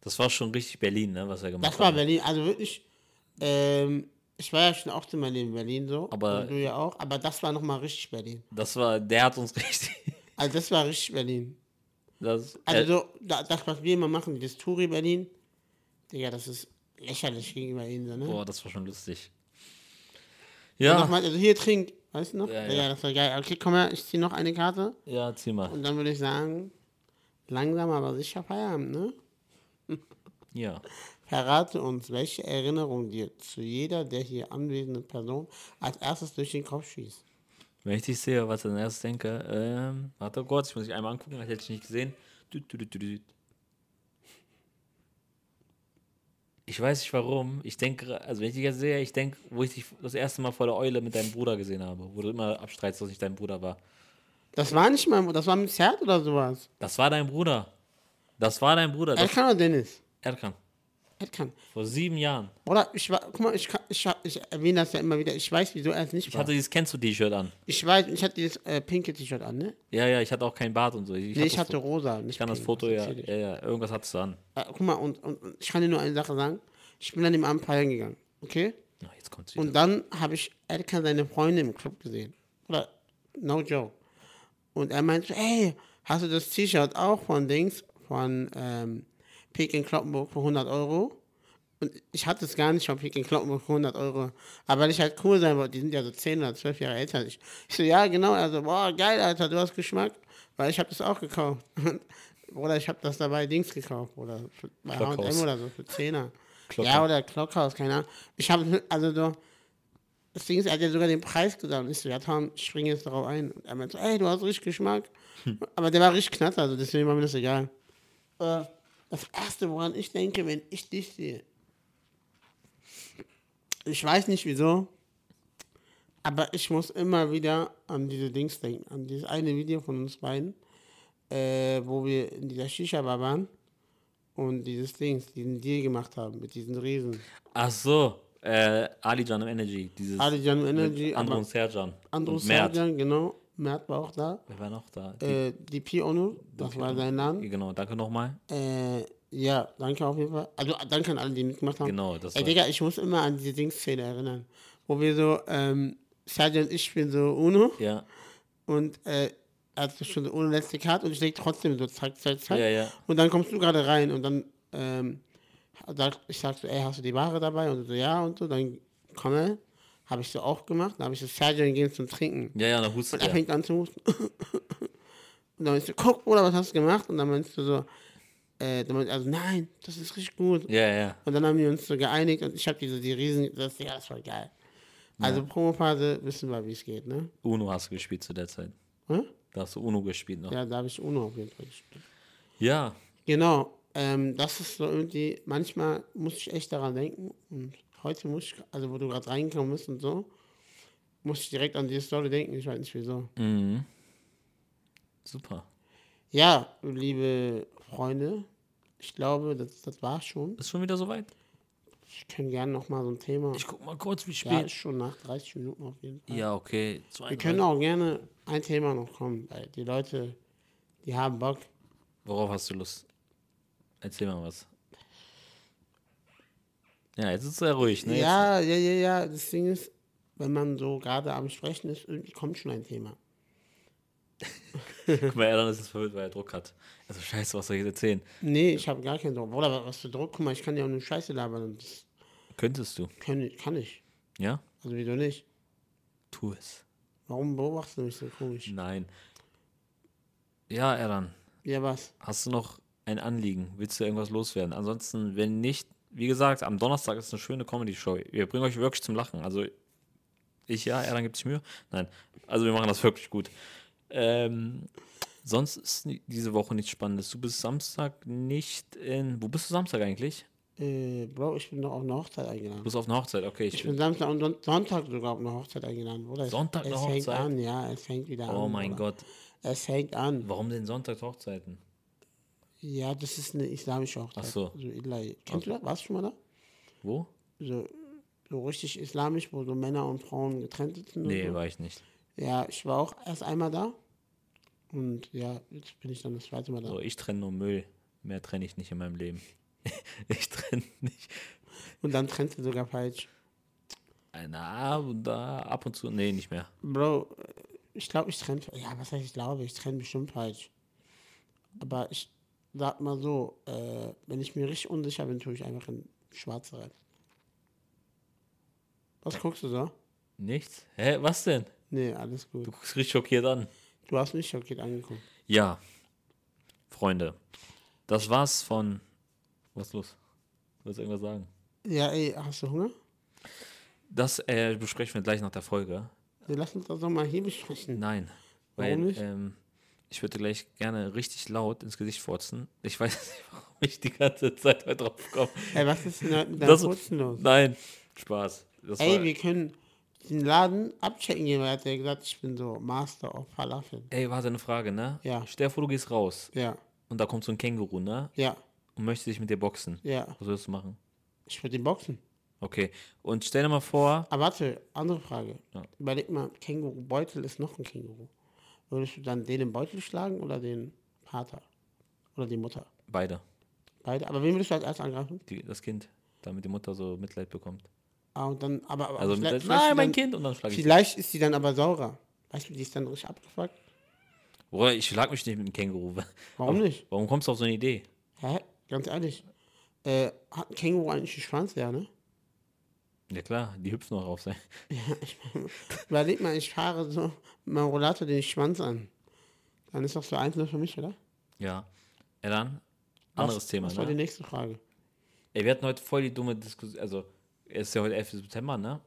[0.02, 1.96] Das war schon richtig Berlin, ne, was er gemacht Das war hat.
[1.96, 2.86] Berlin, also wirklich,
[3.42, 7.18] ähm, ich war ja schon auch Leben in Berlin so, Aber- du ja auch, aber
[7.18, 8.42] das war nochmal richtig Berlin.
[8.52, 9.92] Das war, der hat uns richtig.
[10.38, 11.58] Also das war richtig Berlin.
[12.22, 15.28] Das, Also äh, so, da, das, was wir immer machen, das Touri Berlin,
[16.12, 18.26] Digga, das ist lächerlich gegenüber ihnen, so, ne?
[18.26, 19.30] boah, das war schon lustig.
[20.78, 22.50] Ja, Nochmal, also hier trink, weißt du noch?
[22.50, 22.90] Ja, Ja, ja.
[22.90, 23.38] das war geil.
[23.40, 25.70] Okay, komm her, ich zieh noch eine Karte ja, zieh mal.
[25.72, 26.72] und dann würde ich sagen,
[27.48, 29.14] langsam aber sicher Feierabend, ne?
[30.54, 30.82] Ja.
[31.28, 35.48] Verrate uns, welche Erinnerung dir zu jeder der hier anwesenden Person
[35.80, 37.24] als erstes durch den Kopf schießt.
[37.84, 40.94] Wenn ich dich sehe, was ich dann erst denke, ähm, warte kurz, ich muss dich
[40.94, 42.16] einmal angucken, das hätte ich nicht gesehen.
[42.52, 43.22] Düt, düt, düt,
[46.70, 47.62] Ich weiß nicht warum.
[47.64, 50.44] Ich denke, also wenn ich dich jetzt sehe, ich denke, wo ich dich das erste
[50.44, 53.18] Mal vor der Eule mit deinem Bruder gesehen habe, wo du immer abstreitst, dass ich
[53.18, 53.76] dein Bruder war.
[54.54, 56.70] Das war nicht mein, das war mit Zert oder sowas.
[56.78, 57.74] Das war dein Bruder.
[58.38, 59.16] Das war dein Bruder.
[59.16, 60.00] Das Erkan oder Dennis?
[60.22, 60.54] Erkan.
[61.20, 61.52] Erkan.
[61.74, 62.50] Vor sieben Jahren.
[62.66, 65.36] Oder ich war, guck mal, ich, kann, ich, ich erwähne das ja immer wieder.
[65.36, 66.40] Ich weiß, wieso er es nicht Ich war.
[66.42, 67.52] hatte dieses Kennst du T-Shirt an.
[67.66, 69.74] Ich weiß, ich hatte dieses äh, pinke T-Shirt an, ne?
[69.92, 71.16] Ja, ja, ich hatte auch keinen Bart und so.
[71.16, 72.22] Ich, Nee, ich das hatte rosa.
[72.26, 73.28] Ich kann das pink, Foto, was ja, ich?
[73.28, 74.38] ja, ja, irgendwas hattest du an.
[74.56, 76.60] Äh, guck mal, und, und, und ich kann dir nur eine Sache sagen.
[77.00, 78.74] Ich bin an dem Abend feiern gegangen, okay?
[79.04, 79.62] Oh, jetzt kommt's wieder.
[79.62, 82.34] Und dann habe ich Erkan seine Freundin im Club gesehen.
[82.70, 82.88] Oder,
[83.38, 83.92] no joke.
[84.74, 85.74] Und er meinte, ey,
[86.06, 89.06] hast du das T-Shirt auch von Dings, von ähm,
[89.54, 91.16] Peking Kloppenburg für 100 Euro?
[91.82, 94.32] Und ich hatte es gar nicht von Peking Kloppenburg für 100 Euro.
[94.68, 96.98] Aber weil ich halt cool sein wollte, die sind ja so 10 oder 12 Jahre
[96.98, 97.40] älter als ich.
[97.70, 98.34] Ich so, ja, genau.
[98.34, 100.14] Er so, boah, geil, Alter, du hast Geschmack.
[100.58, 101.66] Weil ich habe das auch gekauft.
[102.56, 104.12] Oder ich habe das dabei Dings gekauft.
[104.18, 104.98] Oder für, bei.
[104.98, 106.32] H&M oder so für 10er.
[106.68, 106.90] Klocker.
[106.90, 108.10] Ja, oder Klockhaus, keine Ahnung.
[108.36, 109.34] Ich habe, also so,
[110.34, 111.86] das Ding ist, er hat ja sogar den Preis gesagt.
[111.86, 113.52] Und ich so, ja, Tom, ich springe jetzt darauf ein.
[113.52, 115.10] Und er meinte so, ey, du hast richtig Geschmack.
[115.76, 117.70] Aber der war richtig knatter, also deswegen war mir das egal.
[118.40, 118.64] Äh,
[119.10, 121.44] das Erste, woran ich denke, wenn ich dich sehe,
[123.86, 124.88] ich weiß nicht wieso,
[126.24, 130.18] aber ich muss immer wieder an diese Dings denken, an dieses eine Video von uns
[130.18, 130.54] beiden,
[131.30, 133.48] äh, wo wir in dieser Shisha-Bar waren
[134.36, 137.20] und dieses Dings, diesen Deal gemacht haben mit diesen Riesen.
[137.54, 139.90] Ach so, äh, Ali Jan Energy.
[139.98, 141.94] Dieses Alijan Energy, Andro aber und Serjan.
[142.12, 142.42] Mert.
[142.42, 144.40] Serjan, genau, Mert war auch da.
[144.48, 145.14] Wer war noch da?
[145.22, 147.42] Die, Äh, DP Ono, das war sein Name.
[147.50, 148.36] genau, danke nochmal.
[148.50, 150.48] Äh, ja, danke auf jeden Fall.
[150.56, 151.88] Also danke an alle, die mitgemacht haben.
[151.88, 154.46] Genau, das Ey, war- Digga, ich muss immer an diese Dingsszene erinnern,
[154.88, 158.06] wo wir so, ähm, Sergio und ich spielen so Uno Ja,
[158.66, 159.30] und äh,
[159.76, 162.58] er hat schon so ohne letzte Karte und ich leg trotzdem so zack, zack, zack.
[162.60, 162.88] Ja, ja.
[163.08, 165.20] Und dann kommst du gerade rein und dann, ähm,
[166.28, 167.70] ich sag so, ey, hast du die Ware dabei?
[167.72, 168.78] Und so, ja und so, dann
[169.16, 169.58] komme,
[170.10, 172.58] habe ich so auch gemacht, dann habe ich so Sergio gegeben zum Trinken.
[172.60, 174.00] ja, ja, dann hustet Und er fängt an zu husten.
[174.06, 174.90] und
[175.58, 177.10] dann meinst du, guck, Bruder, was hast du gemacht?
[177.10, 177.86] Und dann meinst du so,
[178.60, 180.70] äh, dann meinst du, also nein, das ist richtig gut.
[180.70, 181.16] Ja, ja.
[181.26, 183.96] Und dann haben wir uns so geeinigt und ich habe diese, die Riesen, das, ja,
[183.96, 184.50] das war geil.
[185.22, 187.28] Also Promophase wissen wir, wie es geht, ne?
[187.42, 188.72] Uno hast du gespielt zu der Zeit.
[189.08, 189.26] Hm?
[189.54, 190.52] Da hast du Uno gespielt noch.
[190.52, 192.04] Ja, da habe ich Uno auf jeden Fall gespielt.
[192.58, 192.96] Ja,
[193.30, 198.46] Genau, ähm, das ist so irgendwie, manchmal muss ich echt daran denken und heute muss
[198.46, 200.26] ich, also wo du gerade reingekommen bist und so,
[201.24, 203.30] muss ich direkt an diese Story denken, ich weiß nicht wieso.
[203.38, 203.84] mhm.
[205.24, 205.66] super.
[206.32, 208.44] Ja, liebe Freunde,
[209.00, 210.56] ich glaube, das, das war schon.
[210.58, 211.26] Ist schon wieder soweit?
[212.08, 213.54] Ich kann gerne noch mal so ein Thema.
[213.56, 214.66] Ich guck mal kurz, wie ja, spät.
[214.66, 216.38] ist schon nach 30 Minuten auf jeden Fall.
[216.38, 217.04] Ja, okay.
[217.18, 217.62] Wir können 32.
[217.62, 220.36] auch gerne ein Thema noch kommen, weil die Leute,
[221.06, 221.60] die haben Bock.
[222.26, 223.06] Worauf hast du Lust?
[224.02, 224.68] Erzähl mal was.
[227.22, 228.18] Ja, jetzt ist es sehr ruhig, ne?
[228.18, 229.26] Ja, ja, ja, ja.
[229.26, 229.92] Das Ding ist,
[230.38, 233.18] wenn man so gerade am Sprechen ist, irgendwie kommt schon ein Thema.
[235.06, 236.74] Guck mal, Erdan ist jetzt verwirrt, weil er Druck hat.
[237.08, 238.22] Also, scheiße, was soll ich jetzt erzählen?
[238.42, 239.54] Nee, ich habe gar keinen Druck.
[239.54, 240.32] Oder was für Druck?
[240.34, 241.76] Guck mal, ich kann ja auch eine Scheiße labern.
[241.78, 242.06] Das
[242.56, 243.08] Könntest du?
[243.20, 243.58] kann ich.
[243.58, 244.02] Kann ich.
[244.38, 244.62] Ja?
[244.84, 245.46] Also wieso nicht?
[246.32, 246.86] Tu es.
[247.28, 248.72] Warum beobachtest du mich so komisch?
[248.72, 249.06] Nein.
[250.70, 252.14] Ja, Erdan, Ja, was?
[252.20, 253.72] hast du noch ein Anliegen?
[253.78, 254.72] Willst du irgendwas loswerden?
[254.72, 258.18] Ansonsten, wenn nicht, wie gesagt, am Donnerstag ist eine schöne Comedy-Show.
[258.32, 259.42] Wir bringen euch wirklich zum Lachen.
[259.42, 259.64] Also,
[260.68, 261.62] ich ja, Erdan gibt sich Mühe.
[261.92, 262.08] Nein,
[262.48, 263.50] also wir machen das wirklich gut.
[264.10, 264.84] Ähm,
[265.44, 267.30] sonst ist diese Woche nichts Spannendes.
[267.30, 269.42] Du bist Samstag nicht in.
[269.42, 270.46] Wo bist du Samstag eigentlich?
[270.80, 272.84] Äh, Bro, ich bin doch auf eine Hochzeit Du eingeladen.
[272.84, 273.66] bist auf einer Hochzeit, okay.
[273.68, 276.46] Ich Ich bin Samstag und Son- Sonntag sogar auf eine Hochzeit eingeladen, oder?
[276.46, 277.40] Es- Sonntag es eine fängt Hochzeit?
[277.40, 278.56] an, ja, es fängt wieder an.
[278.56, 278.96] oh mein.
[278.96, 279.16] Gott.
[279.62, 280.48] Es fängt an.
[280.48, 281.78] Warum denn Sonntag Hochzeiten?
[282.82, 284.44] Ja, das ist eine islamische Hochzeit.
[284.46, 284.72] Ach so.
[284.76, 285.36] so Ilai.
[285.46, 285.84] Kennst du das?
[285.84, 286.34] Warst du schon mal da?
[287.04, 287.28] Wo?
[287.60, 287.88] So,
[288.50, 291.24] so richtig islamisch, wo so Männer und Frauen getrennt sitzen.
[291.24, 291.54] und Nee, so.
[291.54, 292.02] war ich nicht.
[292.38, 293.94] Ja, ich war auch erst einmal da.
[294.92, 296.88] Und ja, jetzt bin ich dann das zweite Mal da.
[296.90, 297.86] So, ich trenne nur Müll.
[298.24, 299.42] Mehr trenne ich nicht in meinem Leben.
[300.30, 301.30] ich trenne nicht.
[302.02, 303.28] Und dann trennst du sogar falsch.
[304.48, 306.10] Na, da ab und zu.
[306.10, 306.68] Nee, nicht mehr.
[306.82, 307.36] Bro,
[307.94, 308.62] ich glaube, ich trenne.
[308.74, 309.64] Ja, was heißt ich glaube?
[309.64, 310.70] Ich trenne bestimmt falsch.
[311.80, 312.30] Aber ich
[312.74, 316.80] sag mal so, äh, wenn ich mir richtig unsicher bin, tue ich einfach in Schwarze
[316.80, 316.92] rein.
[319.22, 319.92] Was guckst du so?
[320.38, 320.86] Nichts?
[320.96, 321.66] Hä, was denn?
[321.90, 322.68] Nee, alles gut.
[322.68, 323.68] Du guckst richtig schockiert an.
[324.08, 325.22] Du hast mich schockiert angeguckt.
[325.48, 325.80] Ja.
[326.90, 327.34] Freunde.
[328.08, 329.02] Das war's von.
[329.74, 330.16] Was ist los?
[330.84, 331.48] Willst du irgendwas sagen?
[331.86, 332.90] Ja, ey, hast du Hunger?
[334.10, 336.10] Das äh, besprechen wir gleich nach der Folge.
[336.48, 338.00] Ja, lass uns das doch mal hier besprechen.
[338.00, 338.32] Nein.
[338.76, 339.22] Warum weil, nicht?
[339.22, 339.56] Ähm,
[340.10, 342.68] ich würde gleich gerne richtig laut ins Gesicht furzen.
[342.82, 345.50] Ich weiß nicht, warum ich die ganze Zeit heute drauf komme.
[345.76, 347.40] Ey, was ist denn heute mit deinem Furzen los?
[347.42, 347.76] Nein,
[348.18, 348.66] Spaß.
[348.84, 349.74] Das Ey, war, wir können
[350.30, 354.04] den Laden abchecken gehen, weil er hat ja gesagt, ich bin so Master of Falafel.
[354.10, 355.20] ey, warte, eine Frage, ne?
[355.24, 355.46] Ja.
[355.48, 356.78] Stell dir vor, du gehst raus Ja,
[357.10, 358.30] und da kommt so ein Känguru, ne?
[358.36, 358.56] ja,
[358.96, 360.00] Und möchte sich mit dir boxen.
[360.04, 360.28] ja.
[360.40, 360.98] Was würdest du machen?
[361.46, 362.20] Ich würde ihn boxen.
[362.62, 362.92] Okay.
[363.22, 365.58] Und stell dir mal vor, Aber warte, andere Frage.
[365.74, 365.82] Ja.
[365.98, 368.28] Überleg mal, Känguru-Beutel ist noch ein Känguru.
[368.90, 370.92] Würdest du dann den im Beutel schlagen oder den
[371.24, 371.62] Vater?
[372.36, 372.86] Oder die Mutter?
[373.08, 373.40] beide,
[374.04, 374.28] Beide.
[374.30, 375.40] Aber wen würdest du als erstes angreifen?
[375.50, 376.08] die, das Kind,
[376.42, 377.84] damit die Mutter so Mitleid bekommt.
[378.34, 380.82] Ah, und dann, aber, aber Also vielleicht, nein, mein dann, Kind und dann schlage ich
[380.82, 382.18] vielleicht ist sie dann aber saurer.
[382.52, 383.74] Weißt du, die ist dann richtig abgefuckt.
[384.72, 386.16] Boah, ich schlag mich nicht mit dem Känguru.
[386.58, 387.06] Warum Aber nicht?
[387.10, 388.04] Warum kommst du auf so eine Idee?
[388.40, 388.60] Hä?
[388.88, 389.44] Ganz ehrlich.
[390.04, 392.08] Äh, hat ein Känguru eigentlich einen Schwanz, ja, ne?
[393.32, 394.56] Ja klar, die hüpfen noch auf sein.
[396.10, 397.32] Überleg mal, ich fahre so
[397.66, 399.08] mit meinem Rollator den Schwanz an.
[399.92, 401.14] Dann ist doch so eins für mich, oder?
[401.60, 401.86] Ja.
[402.44, 402.82] Ja dann,
[403.36, 404.22] anderes was, Thema, Was war die ne?
[404.22, 404.80] nächste Frage?
[405.54, 407.26] Ey, wir hatten heute voll die dumme Diskussion, also,
[407.66, 408.32] es ist ja heute 11.
[408.32, 409.00] September, ne?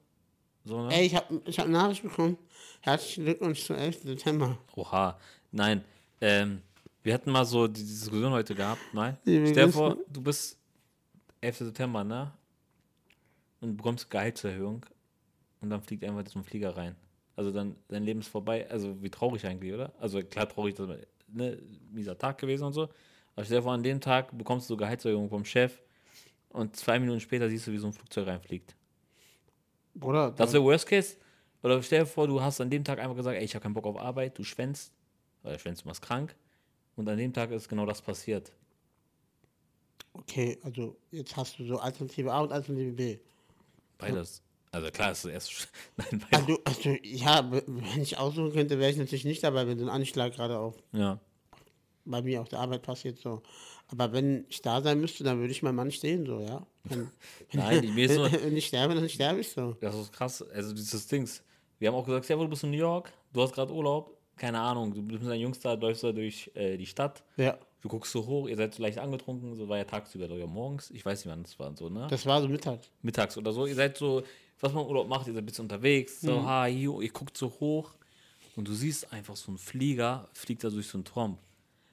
[0.64, 0.94] So, ne?
[0.94, 2.36] Ey, ich habe ich hab eine Nachricht bekommen.
[2.80, 4.02] Herzlichen Glückwunsch zum 11.
[4.02, 4.58] September.
[4.76, 5.18] Oha,
[5.50, 5.82] nein.
[6.20, 6.62] Ähm,
[7.02, 9.18] wir hatten mal so die Diskussion heute gehabt, mal.
[9.22, 10.58] Stell dir vor, du bist
[11.40, 11.58] 11.
[11.58, 12.32] September, ne?
[13.62, 14.84] Und bekommst Gehaltserhöhung
[15.60, 16.96] und dann fliegt einfach so ein Flieger rein.
[17.36, 18.68] Also dann, dein Leben ist vorbei.
[18.68, 19.92] Also wie traurig eigentlich, oder?
[19.98, 21.58] Also klar traurig, das ist ne,
[21.90, 22.88] mieser Tag gewesen und so.
[23.34, 25.80] Aber stell dir vor, an dem Tag bekommst du Gehaltserhöhung vom Chef
[26.50, 28.76] und zwei Minuten später siehst du, wie so ein Flugzeug reinfliegt.
[29.94, 31.16] Bruder, Das wäre Worst Case.
[31.62, 33.74] Oder stell dir vor, du hast an dem Tag einfach gesagt, ey, ich habe keinen
[33.74, 34.92] Bock auf Arbeit, du schwänzt,
[35.44, 36.34] oder schwänzt, du machst krank.
[36.96, 38.52] Und an dem Tag ist genau das passiert.
[40.12, 43.18] okay, also jetzt hast du so Alternative A und Alternative B.
[44.02, 44.42] Beides.
[44.70, 45.50] Also klar, ist erst.
[45.50, 46.48] sch- Nein, beides.
[46.48, 49.90] Also, also ja, wenn ich aussuchen könnte, wäre ich natürlich nicht dabei, wenn so ein
[49.90, 51.18] Anschlag gerade auf Ja.
[52.04, 53.42] bei mir auf der Arbeit passiert so.
[53.88, 56.66] Aber wenn ich da sein müsste, dann würde ich meinen Mann stehen, so, ja.
[56.84, 57.10] Wenn,
[57.52, 59.76] Nein, ich- ist nur, wenn ich sterbe, dann sterbe ich so.
[59.80, 60.42] das ist krass.
[60.50, 61.42] Also dieses Dings.
[61.78, 64.58] Wir haben auch gesagt, ja, du bist in New York, du hast gerade Urlaub, keine
[64.60, 67.88] Ahnung, du bist mit deinen Jungs da, läufst da durch äh, die Stadt, Ja, du
[67.88, 71.04] guckst so hoch, ihr seid so leicht angetrunken, so war ja tagsüber oder morgens, ich
[71.04, 72.06] weiß nicht wann das war und so, ne?
[72.08, 72.80] das war so Mittag.
[73.02, 73.66] mittags oder so.
[73.66, 74.22] Ihr seid so,
[74.60, 76.46] was man Urlaub macht, ihr seid ein bisschen unterwegs, so, Mhm.
[76.46, 77.90] ha, hier, ihr guckt so hoch
[78.56, 81.38] und du siehst einfach so ein Flieger, fliegt da durch so einen Turm.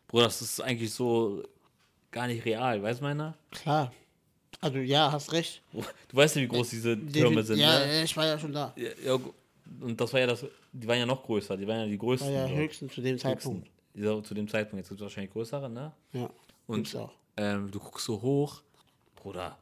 [0.07, 1.43] Bruder, das ist eigentlich so
[2.11, 3.35] gar nicht real, weißt du, meiner?
[3.51, 3.91] Klar.
[4.61, 5.61] Also ja, hast recht.
[5.71, 7.97] Du weißt ja, wie groß diese Türme sind, ja, ne?
[7.97, 8.73] ja, ich war ja schon da.
[8.75, 9.19] Ja, ja,
[9.81, 12.27] und das war ja das, die waren ja noch größer, die waren ja die größten.
[12.33, 12.55] War ja so.
[12.55, 13.65] höchstens zu dem Zeitpunkt.
[13.67, 13.78] Höchsten.
[13.99, 15.91] Ja, zu dem Zeitpunkt, jetzt gibt es wahrscheinlich größere, ne?
[16.13, 16.29] Ja.
[16.67, 16.95] Und
[17.35, 18.61] ähm, du guckst so hoch,
[19.15, 19.57] Bruder,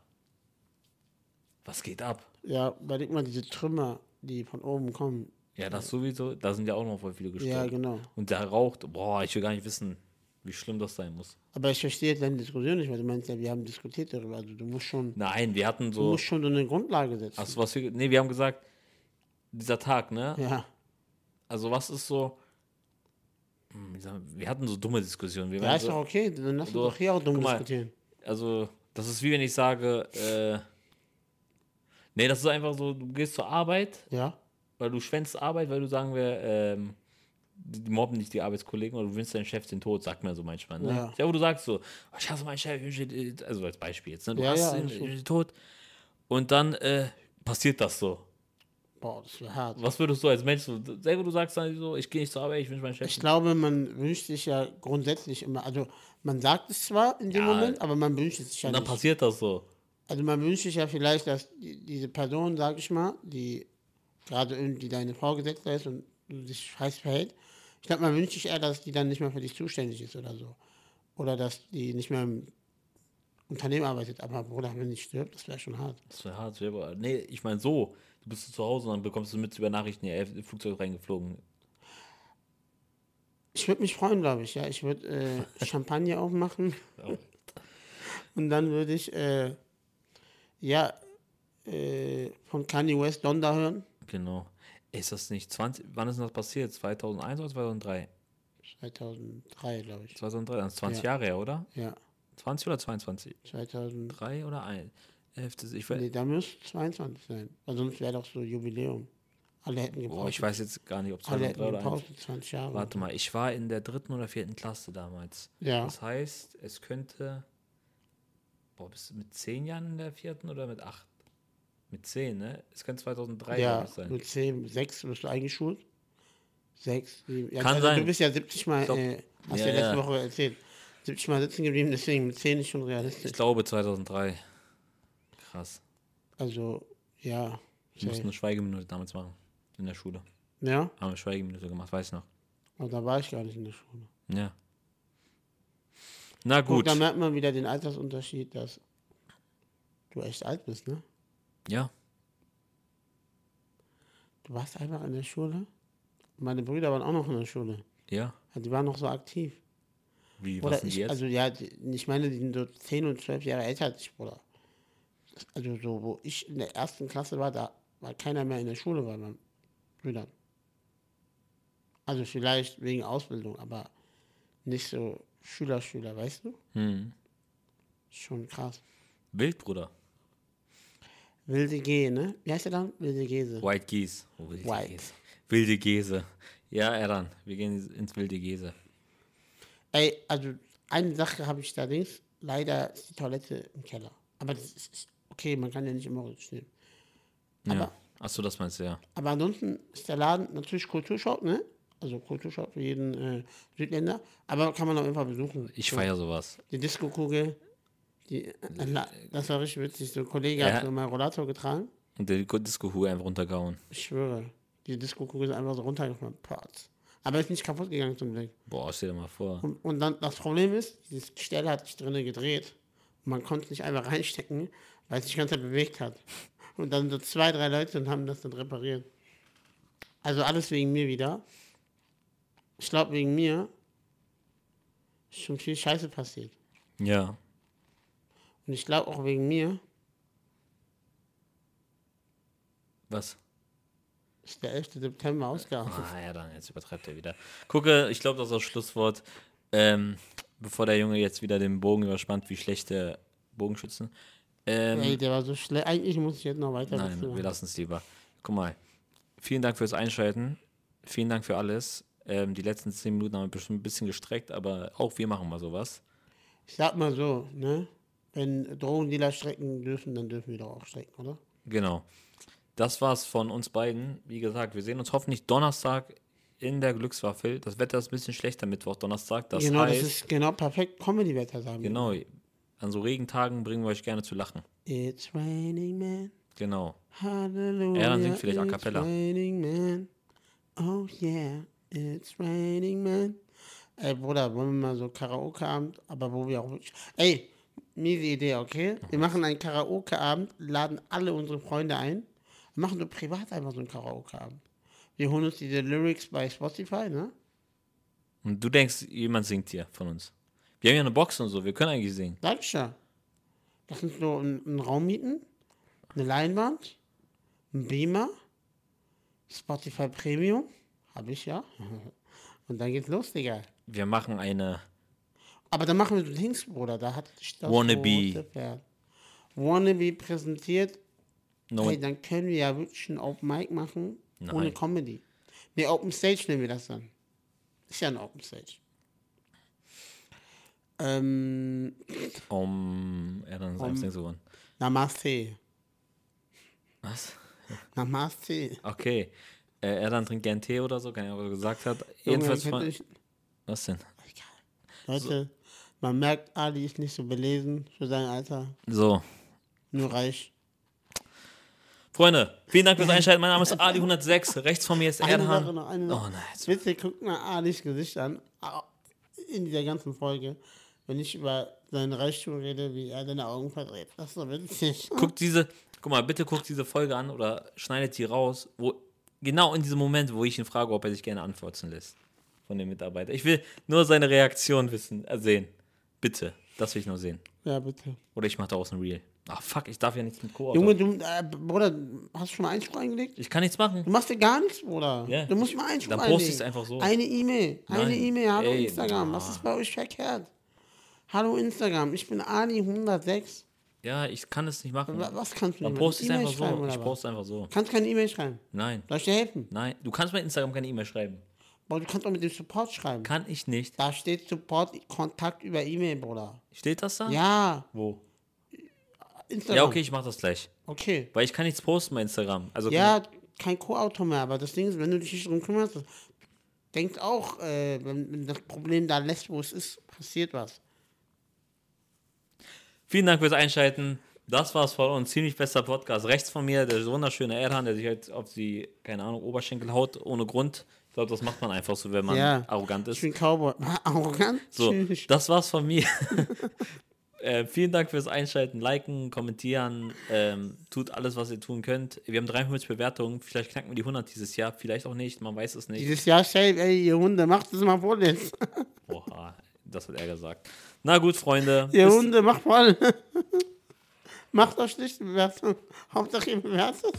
[1.66, 2.24] was geht ab?
[2.44, 5.32] Ja, überleg mal diese Trümmer, die von oben kommen.
[5.56, 7.56] Ja, das sowieso, da sind ja auch noch voll viele gestorben.
[7.56, 8.00] Ja, genau.
[8.16, 9.98] Und der raucht, boah, ich will gar nicht wissen,
[10.44, 11.36] wie schlimm das sein muss.
[11.54, 14.36] Aber ich verstehe deine Diskussion nicht, weil du meinst ja, wir haben diskutiert darüber.
[14.36, 17.44] Also du musst schon, Nein, wir hatten du so, musst schon so eine Grundlage setzen.
[17.44, 18.64] du was wir, nee, wir haben gesagt,
[19.52, 20.36] dieser Tag, ne?
[20.38, 20.66] Ja.
[21.48, 22.38] Also was ist so,
[23.74, 25.52] wir wir hatten so dumme Diskussionen.
[25.52, 26.30] Wir Ja, ist so, doch okay.
[26.32, 27.52] Dann lass uns doch hier auch dumm mal.
[27.54, 27.92] diskutieren.
[28.26, 30.60] also das ist wie wenn ich sage, äh,
[32.16, 34.38] nee, das ist einfach so, du gehst zur Arbeit, Ja.
[34.80, 36.94] weil du schwänzt Arbeit, weil du sagen wir, ähm,
[37.56, 40.44] die, mobben nicht die Arbeitskollegen oder du willst deinen Chef den Tod, sagt man so
[40.44, 40.80] manchmal.
[40.80, 40.90] Ne?
[40.90, 41.14] Ja.
[41.18, 42.82] Ja, wo du sagst so, oh, ich hasse meinen Chef,
[43.46, 44.36] also als Beispiel jetzt, ne?
[44.36, 45.54] du Ja, hast ja, wünsche dir Tod.
[46.28, 47.08] Und dann äh,
[47.46, 48.20] passiert das so.
[49.00, 49.82] Boah, das wäre hart.
[49.82, 52.42] Was würdest du als Mensch so, selber du sagst dann so, ich gehe nicht zur
[52.42, 53.08] Arbeit, ich wünsche meinen Chef.
[53.08, 55.88] Ich glaube, man wünscht sich ja grundsätzlich immer, also
[56.24, 57.54] man sagt es zwar in dem Ja.
[57.54, 58.90] Moment, aber man wünscht es sich ja und dann nicht.
[58.92, 59.64] passiert das so.
[60.08, 63.68] Also man wünscht sich ja vielleicht, dass die, diese Person, sag ich mal, die
[64.26, 66.04] gerade irgendwie deine Vorgesetzte ist und
[66.48, 67.34] sich scheiß verhält,
[67.82, 70.16] ich glaube, man wünscht sich eher, dass die dann nicht mehr für dich zuständig ist
[70.16, 70.56] oder so.
[71.16, 72.48] Oder dass die nicht mehr im
[73.50, 74.20] Unternehmen arbeitet.
[74.22, 76.02] Aber Bruder, wenn die stirbt, das wäre schon hart.
[76.10, 76.62] Das wäre hart.
[76.62, 77.96] aber- Nee, ich meine so,
[78.28, 81.38] du bist zu Hause und dann bekommst du mit über Nachrichten, ja, Flugzeug reingeflogen.
[83.54, 84.68] Ich würde mich freuen, glaube ich, ja.
[84.68, 86.76] Ich würde äh, Champagner aufmachen
[88.36, 89.56] und dann würde ich, äh,
[90.60, 90.94] ja,
[91.66, 93.84] äh, von Kanye West Donda hören.
[94.08, 94.46] Genau.
[94.92, 96.74] Ist das nicht 20, wann ist denn das passiert?
[96.74, 98.10] 2001 oder 2003?
[98.80, 100.16] 2003, glaube ich.
[100.18, 101.12] 2003, das ist 20 Ja.
[101.12, 101.66] Jahre her, oder?
[101.76, 101.96] Ja,
[102.38, 103.36] 20 oder 22?
[103.50, 104.16] 2003.
[104.16, 104.92] 3 oder 1?
[105.38, 105.74] 11.
[105.74, 107.50] Ich, weiß- Nee, da müsste 22 sein.
[107.66, 109.08] Weil sonst wäre doch so Jubiläum.
[109.64, 110.22] Alle hätten gebraucht.
[110.22, 111.84] boah, ich weiß jetzt gar nicht, ob Alle hätten 2003 oder 1.
[112.06, 112.74] gebraucht, 20 Jahre.
[112.74, 115.50] Warte mal, ich war in der dritten oder vierten Klasse damals.
[115.60, 115.84] Ja.
[115.84, 117.44] Das heißt, es könnte.
[118.78, 121.06] Boah, bist du mit 10 Jahren in der vierten oder mit 8?
[121.90, 122.64] Mit 10, ne?
[122.74, 124.10] Es könnte 2003 ja, sein.
[124.12, 125.80] mit 10, 6 wirst du eingeschult.
[126.76, 127.54] 6, 7.
[127.56, 128.00] Ja, Kann also sein.
[128.00, 129.18] Du bist ja 70 Mal, äh,
[129.50, 129.98] hast Ja, ja, letzte.
[129.98, 130.58] Woche erzählt.
[131.04, 133.26] 70 Mal sitzen geblieben, deswegen mit 10 ist schon realistisch.
[133.26, 134.38] Ich glaube 2003.
[135.52, 135.82] Krass.
[136.38, 136.86] Also,
[137.20, 137.60] ja.
[137.94, 139.34] Ich musste eine Schweigeminute damals machen.
[139.78, 140.22] In der Schule.
[140.62, 142.24] Ja, Haben wir eine Schweigeminute gemacht, weiß ich noch.
[142.80, 144.02] aber da war ich gar nicht in der Schule.
[144.30, 144.52] Ja.
[146.44, 146.78] Na Gut.
[146.78, 146.88] gut.
[146.88, 148.80] da merkt man wieder den Altersunterschied, dass
[150.12, 151.02] du echt alt bist, ne?
[151.68, 151.90] Ja.
[154.44, 155.66] Du warst einfach in der Schule.
[156.38, 157.84] Meine Brüder waren auch noch in der Schule.
[158.10, 158.34] Ja.
[158.56, 159.54] Die waren noch so aktiv.
[160.40, 161.10] Wie, was Oder sind die ich, jetzt?
[161.12, 164.16] also ja, die, ich meine, die sind so 10 und 12 Jahre älter als ich,
[164.16, 164.40] Bruder.
[165.54, 168.76] Also so, wo ich in der ersten Klasse war, da war keiner mehr in der
[168.76, 169.38] Schule bei meinen
[170.02, 170.28] Brüdern.
[172.06, 173.90] Also vielleicht wegen Ausbildung, aber
[174.66, 176.58] nicht so Schüler, Schüler, weißt du?
[176.74, 177.14] hm.
[178.10, 178.82] Schon krass.
[179.34, 179.92] Wild, Bruder.
[181.46, 182.36] Wilde G, ne?
[182.44, 182.94] Wie heißt der dann?
[183.00, 183.62] Wilde Gese.
[183.62, 184.26] White Geese.
[184.38, 184.90] Oh, wilde White.
[184.90, 185.14] Gese.
[185.50, 186.24] Wilde Gese.
[186.70, 187.30] Ja, Erdan.
[187.46, 188.74] Wir gehen ins wilde Gese.
[189.94, 190.54] Ey, also
[190.90, 192.22] eine Sache habe ich da links.
[192.42, 194.12] Leider ist die Toilette im Keller.
[194.40, 196.68] Aber das ist okay, man kann ja nicht immer Rücksicht nehmen.
[197.66, 197.74] Ja.
[197.74, 199.00] Aber- Achso, das meinst du ja.
[199.14, 201.64] Aber ansonsten ist der Laden natürlich Kulturschock, ne?
[202.02, 203.44] Also Kulturschock für jeden äh,
[203.78, 204.20] Südländer.
[204.48, 205.72] Aber kann man auf jeden Fall besuchen.
[205.76, 206.58] Ich so, feiere sowas.
[206.72, 207.56] Die Disco-Kugel.
[208.30, 208.56] Die, äh,
[209.32, 210.12] das war richtig witzig.
[210.12, 210.74] So ein Kollege Ja.
[210.74, 211.90] hat so meinen Rollator getragen.
[212.18, 213.78] Und der Disco-Hu einfach runtergehauen.
[213.92, 214.50] Ich schwöre.
[214.88, 216.36] Die Disco-Kugel ist einfach so runtergefallen.
[216.42, 216.90] Patz.
[217.24, 218.50] Aber ist nicht kaputt gegangen zum Glück.
[218.66, 219.64] Boah, stell dir mal vor.
[219.64, 222.74] Und, und dann das Problem ist, diese Stelle hat sich drinnen gedreht.
[223.26, 224.70] Man konnte nicht einfach reinstecken,
[225.10, 226.20] weil es sich die ganze Zeit bewegt hat.
[226.78, 229.06] Und dann so zwei, drei Leute und haben das dann repariert.
[230.22, 231.44] Also alles wegen mir wieder.
[232.78, 233.68] Ich glaube, wegen mir
[235.32, 236.52] ist schon viel Scheiße passiert.
[237.00, 237.38] Ja.
[238.68, 239.80] Und ich glaube auch wegen mir
[243.10, 243.38] Was?
[244.44, 244.94] ist der 11.
[244.94, 245.92] September ausgegangen.
[245.92, 247.36] Ah, ja, dann jetzt übertreibt er wieder.
[247.68, 249.24] Gucke, ich glaube, das ist das Schlusswort.
[249.72, 250.18] Ähm,
[250.60, 253.20] bevor der Junge jetzt wieder den Bogen überspannt, wie schlechte
[253.58, 254.10] Bogenschützen.
[254.68, 255.88] Ähm, Ey, der war so schlecht.
[255.88, 258.02] Eigentlich muss ich jetzt noch weiter Nein, wir lassen es lieber.
[258.44, 258.76] Guck mal.
[259.40, 260.60] Vielen Dank fürs Einschalten.
[261.06, 262.04] Vielen Dank für alles.
[262.26, 265.48] Ähm, die letzten zehn Minuten haben wir bestimmt ein bisschen gestreckt, aber auch wir machen
[265.48, 266.02] mal sowas.
[266.68, 267.88] Ich sag mal so, ne?
[268.34, 271.38] Wenn Drogendealer strecken dürfen, dann dürfen wir doch auch strecken, oder?
[271.66, 272.04] Genau.
[272.76, 274.20] Das war's von uns beiden.
[274.26, 276.14] Wie gesagt, wir sehen uns hoffentlich Donnerstag
[276.60, 277.60] in der Glückswaffel.
[277.60, 279.50] Das Wetter ist ein bisschen schlechter Mittwoch, Donnerstag.
[279.50, 281.90] Das genau, heißt, das ist genau perfekt Comedy-Wetter, sagen wir.
[281.90, 282.14] genau,
[282.80, 284.62] an so Regentagen bringen wir euch gerne zu lachen.
[284.86, 286.96] It's raining man, Genau.
[287.22, 288.02] hallelujah.
[288.02, 289.02] Ja, dann singt vielleicht a it's cappella.
[289.02, 290.08] raining man,
[290.80, 293.36] oh yeah, it's raining man.
[293.98, 296.94] Ey, Bruder, wollen wir mal so Karaoke-Abend, aber wo wir auch wirklich...
[297.16, 297.50] Ey,
[297.96, 298.98] miese Idee, okay?
[299.10, 302.24] Wir machen einen Karaoke-Abend, laden alle unsere Freunde ein,
[302.76, 304.62] machen so privat einfach so einen Karaoke-Abend.
[305.16, 307.32] Wir holen uns diese Lyrics bei Spotify, ne?
[308.44, 310.32] Und du denkst, jemand singt hier von uns.
[310.80, 312.38] Wir haben ja eine Box und so, wir können eigentlich singen.
[312.42, 312.94] Sag ich ja.
[313.90, 315.42] Lass uns so einen, einen Raum mieten,
[316.14, 316.98] eine Leinwand,
[317.74, 318.30] ein Beamer,
[319.50, 320.66] Spotify Premium,
[321.16, 321.64] habe ich ja.
[322.68, 323.62] Und dann geht's los, Digga.
[323.86, 324.82] Wir machen eine
[325.70, 328.46] Aber dann machen wir so Dings, Bruder, da hat das Wannabe.
[329.56, 331.00] Wannabe präsentiert,
[331.70, 334.74] No, hey, dann können wir ja wirklich ein Open Mic machen, ohne Nein.
[334.74, 335.22] Comedy.
[335.76, 337.10] Ne, Open Stage nennen wir das dann.
[337.90, 338.78] Ist ja ein Open Stage.
[341.00, 341.96] Ähm,
[342.50, 344.34] um, ja, dann sagst du so.
[344.80, 345.56] Namaste.
[347.02, 347.34] Was?
[347.96, 348.78] Namaste.
[348.84, 349.32] Okay.
[349.82, 351.98] Äh, er dann trinkt gern Tee oder so, keine Ahnung, was er gesagt hat.
[352.00, 353.04] Junge, Jedenfalls kennt von, euch-
[353.66, 353.98] Was denn?
[355.06, 355.50] Leute,
[356.02, 359.22] man merkt, Ali ist nicht so belesen für sein Alter, So.
[359.92, 360.52] nur reich.
[362.12, 363.40] Freunde, vielen Dank fürs Einschalten.
[363.40, 364.64] Mein Name ist Ali106.
[364.66, 365.74] Rechts von mir ist Sache Erhan.
[365.76, 366.44] noch, eine Oh nein.
[366.66, 368.82] Witzig, guckt mal Alis Gesicht an, au,
[369.50, 370.58] in dieser ganzen Folge,
[371.08, 374.10] wenn ich über seinen Reichtum rede, wie er seine Augen verdreht.
[374.18, 375.10] Das ist so witzig.
[375.18, 375.68] Guckt diese,
[376.02, 378.94] guck mal, bitte guckt diese Folge an oder schneidet die raus, wo
[379.42, 382.18] genau in diesem Moment, wo ich ihn frage, ob er sich gerne antworten lässt
[382.68, 383.34] von dem Mitarbeiter.
[383.34, 385.68] Ich will nur seine Reaktion wissen, äh, sehen.
[386.20, 386.54] Bitte.
[386.78, 387.40] Das will ich nur sehen.
[387.64, 388.16] Ja, bitte.
[388.36, 389.22] Oder ich mache daraus ein Reel.
[389.50, 391.96] Ach fuck, ich darf ja nichts mit co Junge, du, äh, Bruder,
[392.34, 393.40] hast du schon mal Einspruch eingelegt?
[393.40, 394.04] Ich kann nichts machen.
[394.04, 395.26] Du machst dir gar nichts, Bruder.
[395.30, 395.46] Ja.
[395.46, 396.38] Du musst mal Einspruch Dann einlegen.
[396.38, 397.00] poste ich's einfach so.
[397.00, 397.80] Eine E-Mail.
[397.88, 398.16] Eine.
[398.16, 398.52] E-Mail.
[398.52, 399.32] Hallo Instagram.
[399.32, 400.46] Was ist bei euch verkehrt?
[401.30, 402.14] Hallo Instagram.
[402.14, 403.64] Ich bin Ali106.
[404.04, 405.20] Ja, ich kann es nicht machen.
[405.20, 406.46] Wa- Was kannst du Dann nicht poste ich machen?
[406.48, 406.88] einfach so.
[406.88, 407.68] Ich poste einfach so.
[407.72, 408.60] Kannst keine E-Mail schreiben.
[408.72, 409.68] Nein, Soll ich dir helfen?
[409.72, 409.96] nein.
[410.04, 411.42] Du kannst bei Instagram keine E-Mail schreiben.
[411.90, 413.24] Aber du kannst auch mit dem Support schreiben.
[413.24, 413.98] Kann ich nicht.
[414.00, 416.62] Da steht Support, Kontakt über E-Mail, Bruder.
[416.72, 417.30] Steht das da?
[417.30, 418.22] Ja, Wo?
[419.50, 419.76] Instagram.
[419.78, 420.70] Ja, okay, ich mach das gleich.
[420.86, 421.30] Okay.
[421.34, 422.70] Weil ich kann nichts posten bei Instagram.
[422.74, 423.24] Also Ja,
[423.60, 425.98] kein Co-Autor mehr, aber das Ding ist, wenn du dich nicht darum kümmerst,
[426.94, 430.82] denkt auch, äh, wenn, wenn das Problem da lässt, wo es ist, passiert was.
[433.08, 434.20] Vielen Dank fürs Einschalten.
[434.48, 435.32] Das war's von uns.
[435.32, 436.26] Ziemlich bester Podcast.
[436.26, 440.18] Rechts von mir der wunderschöne Erhan, der sich halt auf die, keine Ahnung, Oberschenkel haut,
[440.26, 440.86] ohne Grund.
[441.10, 442.64] Ich glaube, das macht man einfach so, wenn man Ja.
[442.68, 443.22] arrogant Ich ist.
[443.22, 443.74] bin Cowboy.
[444.04, 444.62] Arrogant?
[444.70, 444.94] So,
[445.28, 446.04] das war's von mir.
[447.40, 450.12] Äh, vielen Dank fürs Einschalten, liken, kommentieren.
[450.32, 452.20] Ähm, tut alles, was ihr tun könnt.
[452.26, 453.42] Wir haben 53 Bewertungen.
[453.42, 454.74] Vielleicht knacken wir die 100 dieses Jahr.
[454.74, 455.40] Vielleicht auch nicht.
[455.40, 456.02] Man weiß es nicht.
[456.02, 458.58] Dieses Jahr, ey, ihr Hunde, macht es mal jetzt.
[459.08, 459.54] Oha,
[459.86, 460.68] das hat er gesagt.
[461.04, 461.90] Na gut, Freunde.
[461.94, 462.98] Ihr Hunde, macht voll.
[464.52, 465.76] macht euch nicht Bewertung.
[466.14, 467.14] Hauptsache ihr bewertet.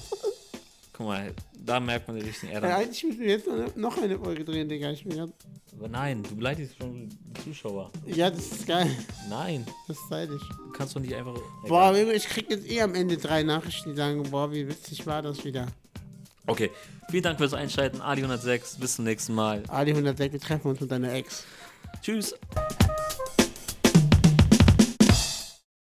[0.93, 2.76] Guck mal, da merkt man den richtigen Ärger.
[2.76, 4.91] eigentlich müssen wir jetzt noch eine- Folge drehen, Digga.
[4.91, 7.91] Ich bin Aber nein, du beleidigst schon die Zuschauer.
[8.07, 8.91] ja, das ist geil.
[9.31, 10.41] Nein, Das ist zeitig.
[10.41, 11.35] du kannst doch nicht einfach.
[11.66, 11.99] Boah, Egal.
[12.01, 15.22] Junge, ich krieg jetzt eh am Ende drei Nachrichten, die sagen, boah, wie witzig war
[15.22, 15.68] das wieder.
[16.47, 16.70] Okay,
[17.11, 18.01] vielen Dank fürs Einschalten.
[18.01, 19.62] Ali 106, bis zum nächsten Mal.
[19.68, 21.45] Ali 106, wir treffen uns mit deiner Ex.
[22.03, 22.35] Tschüss.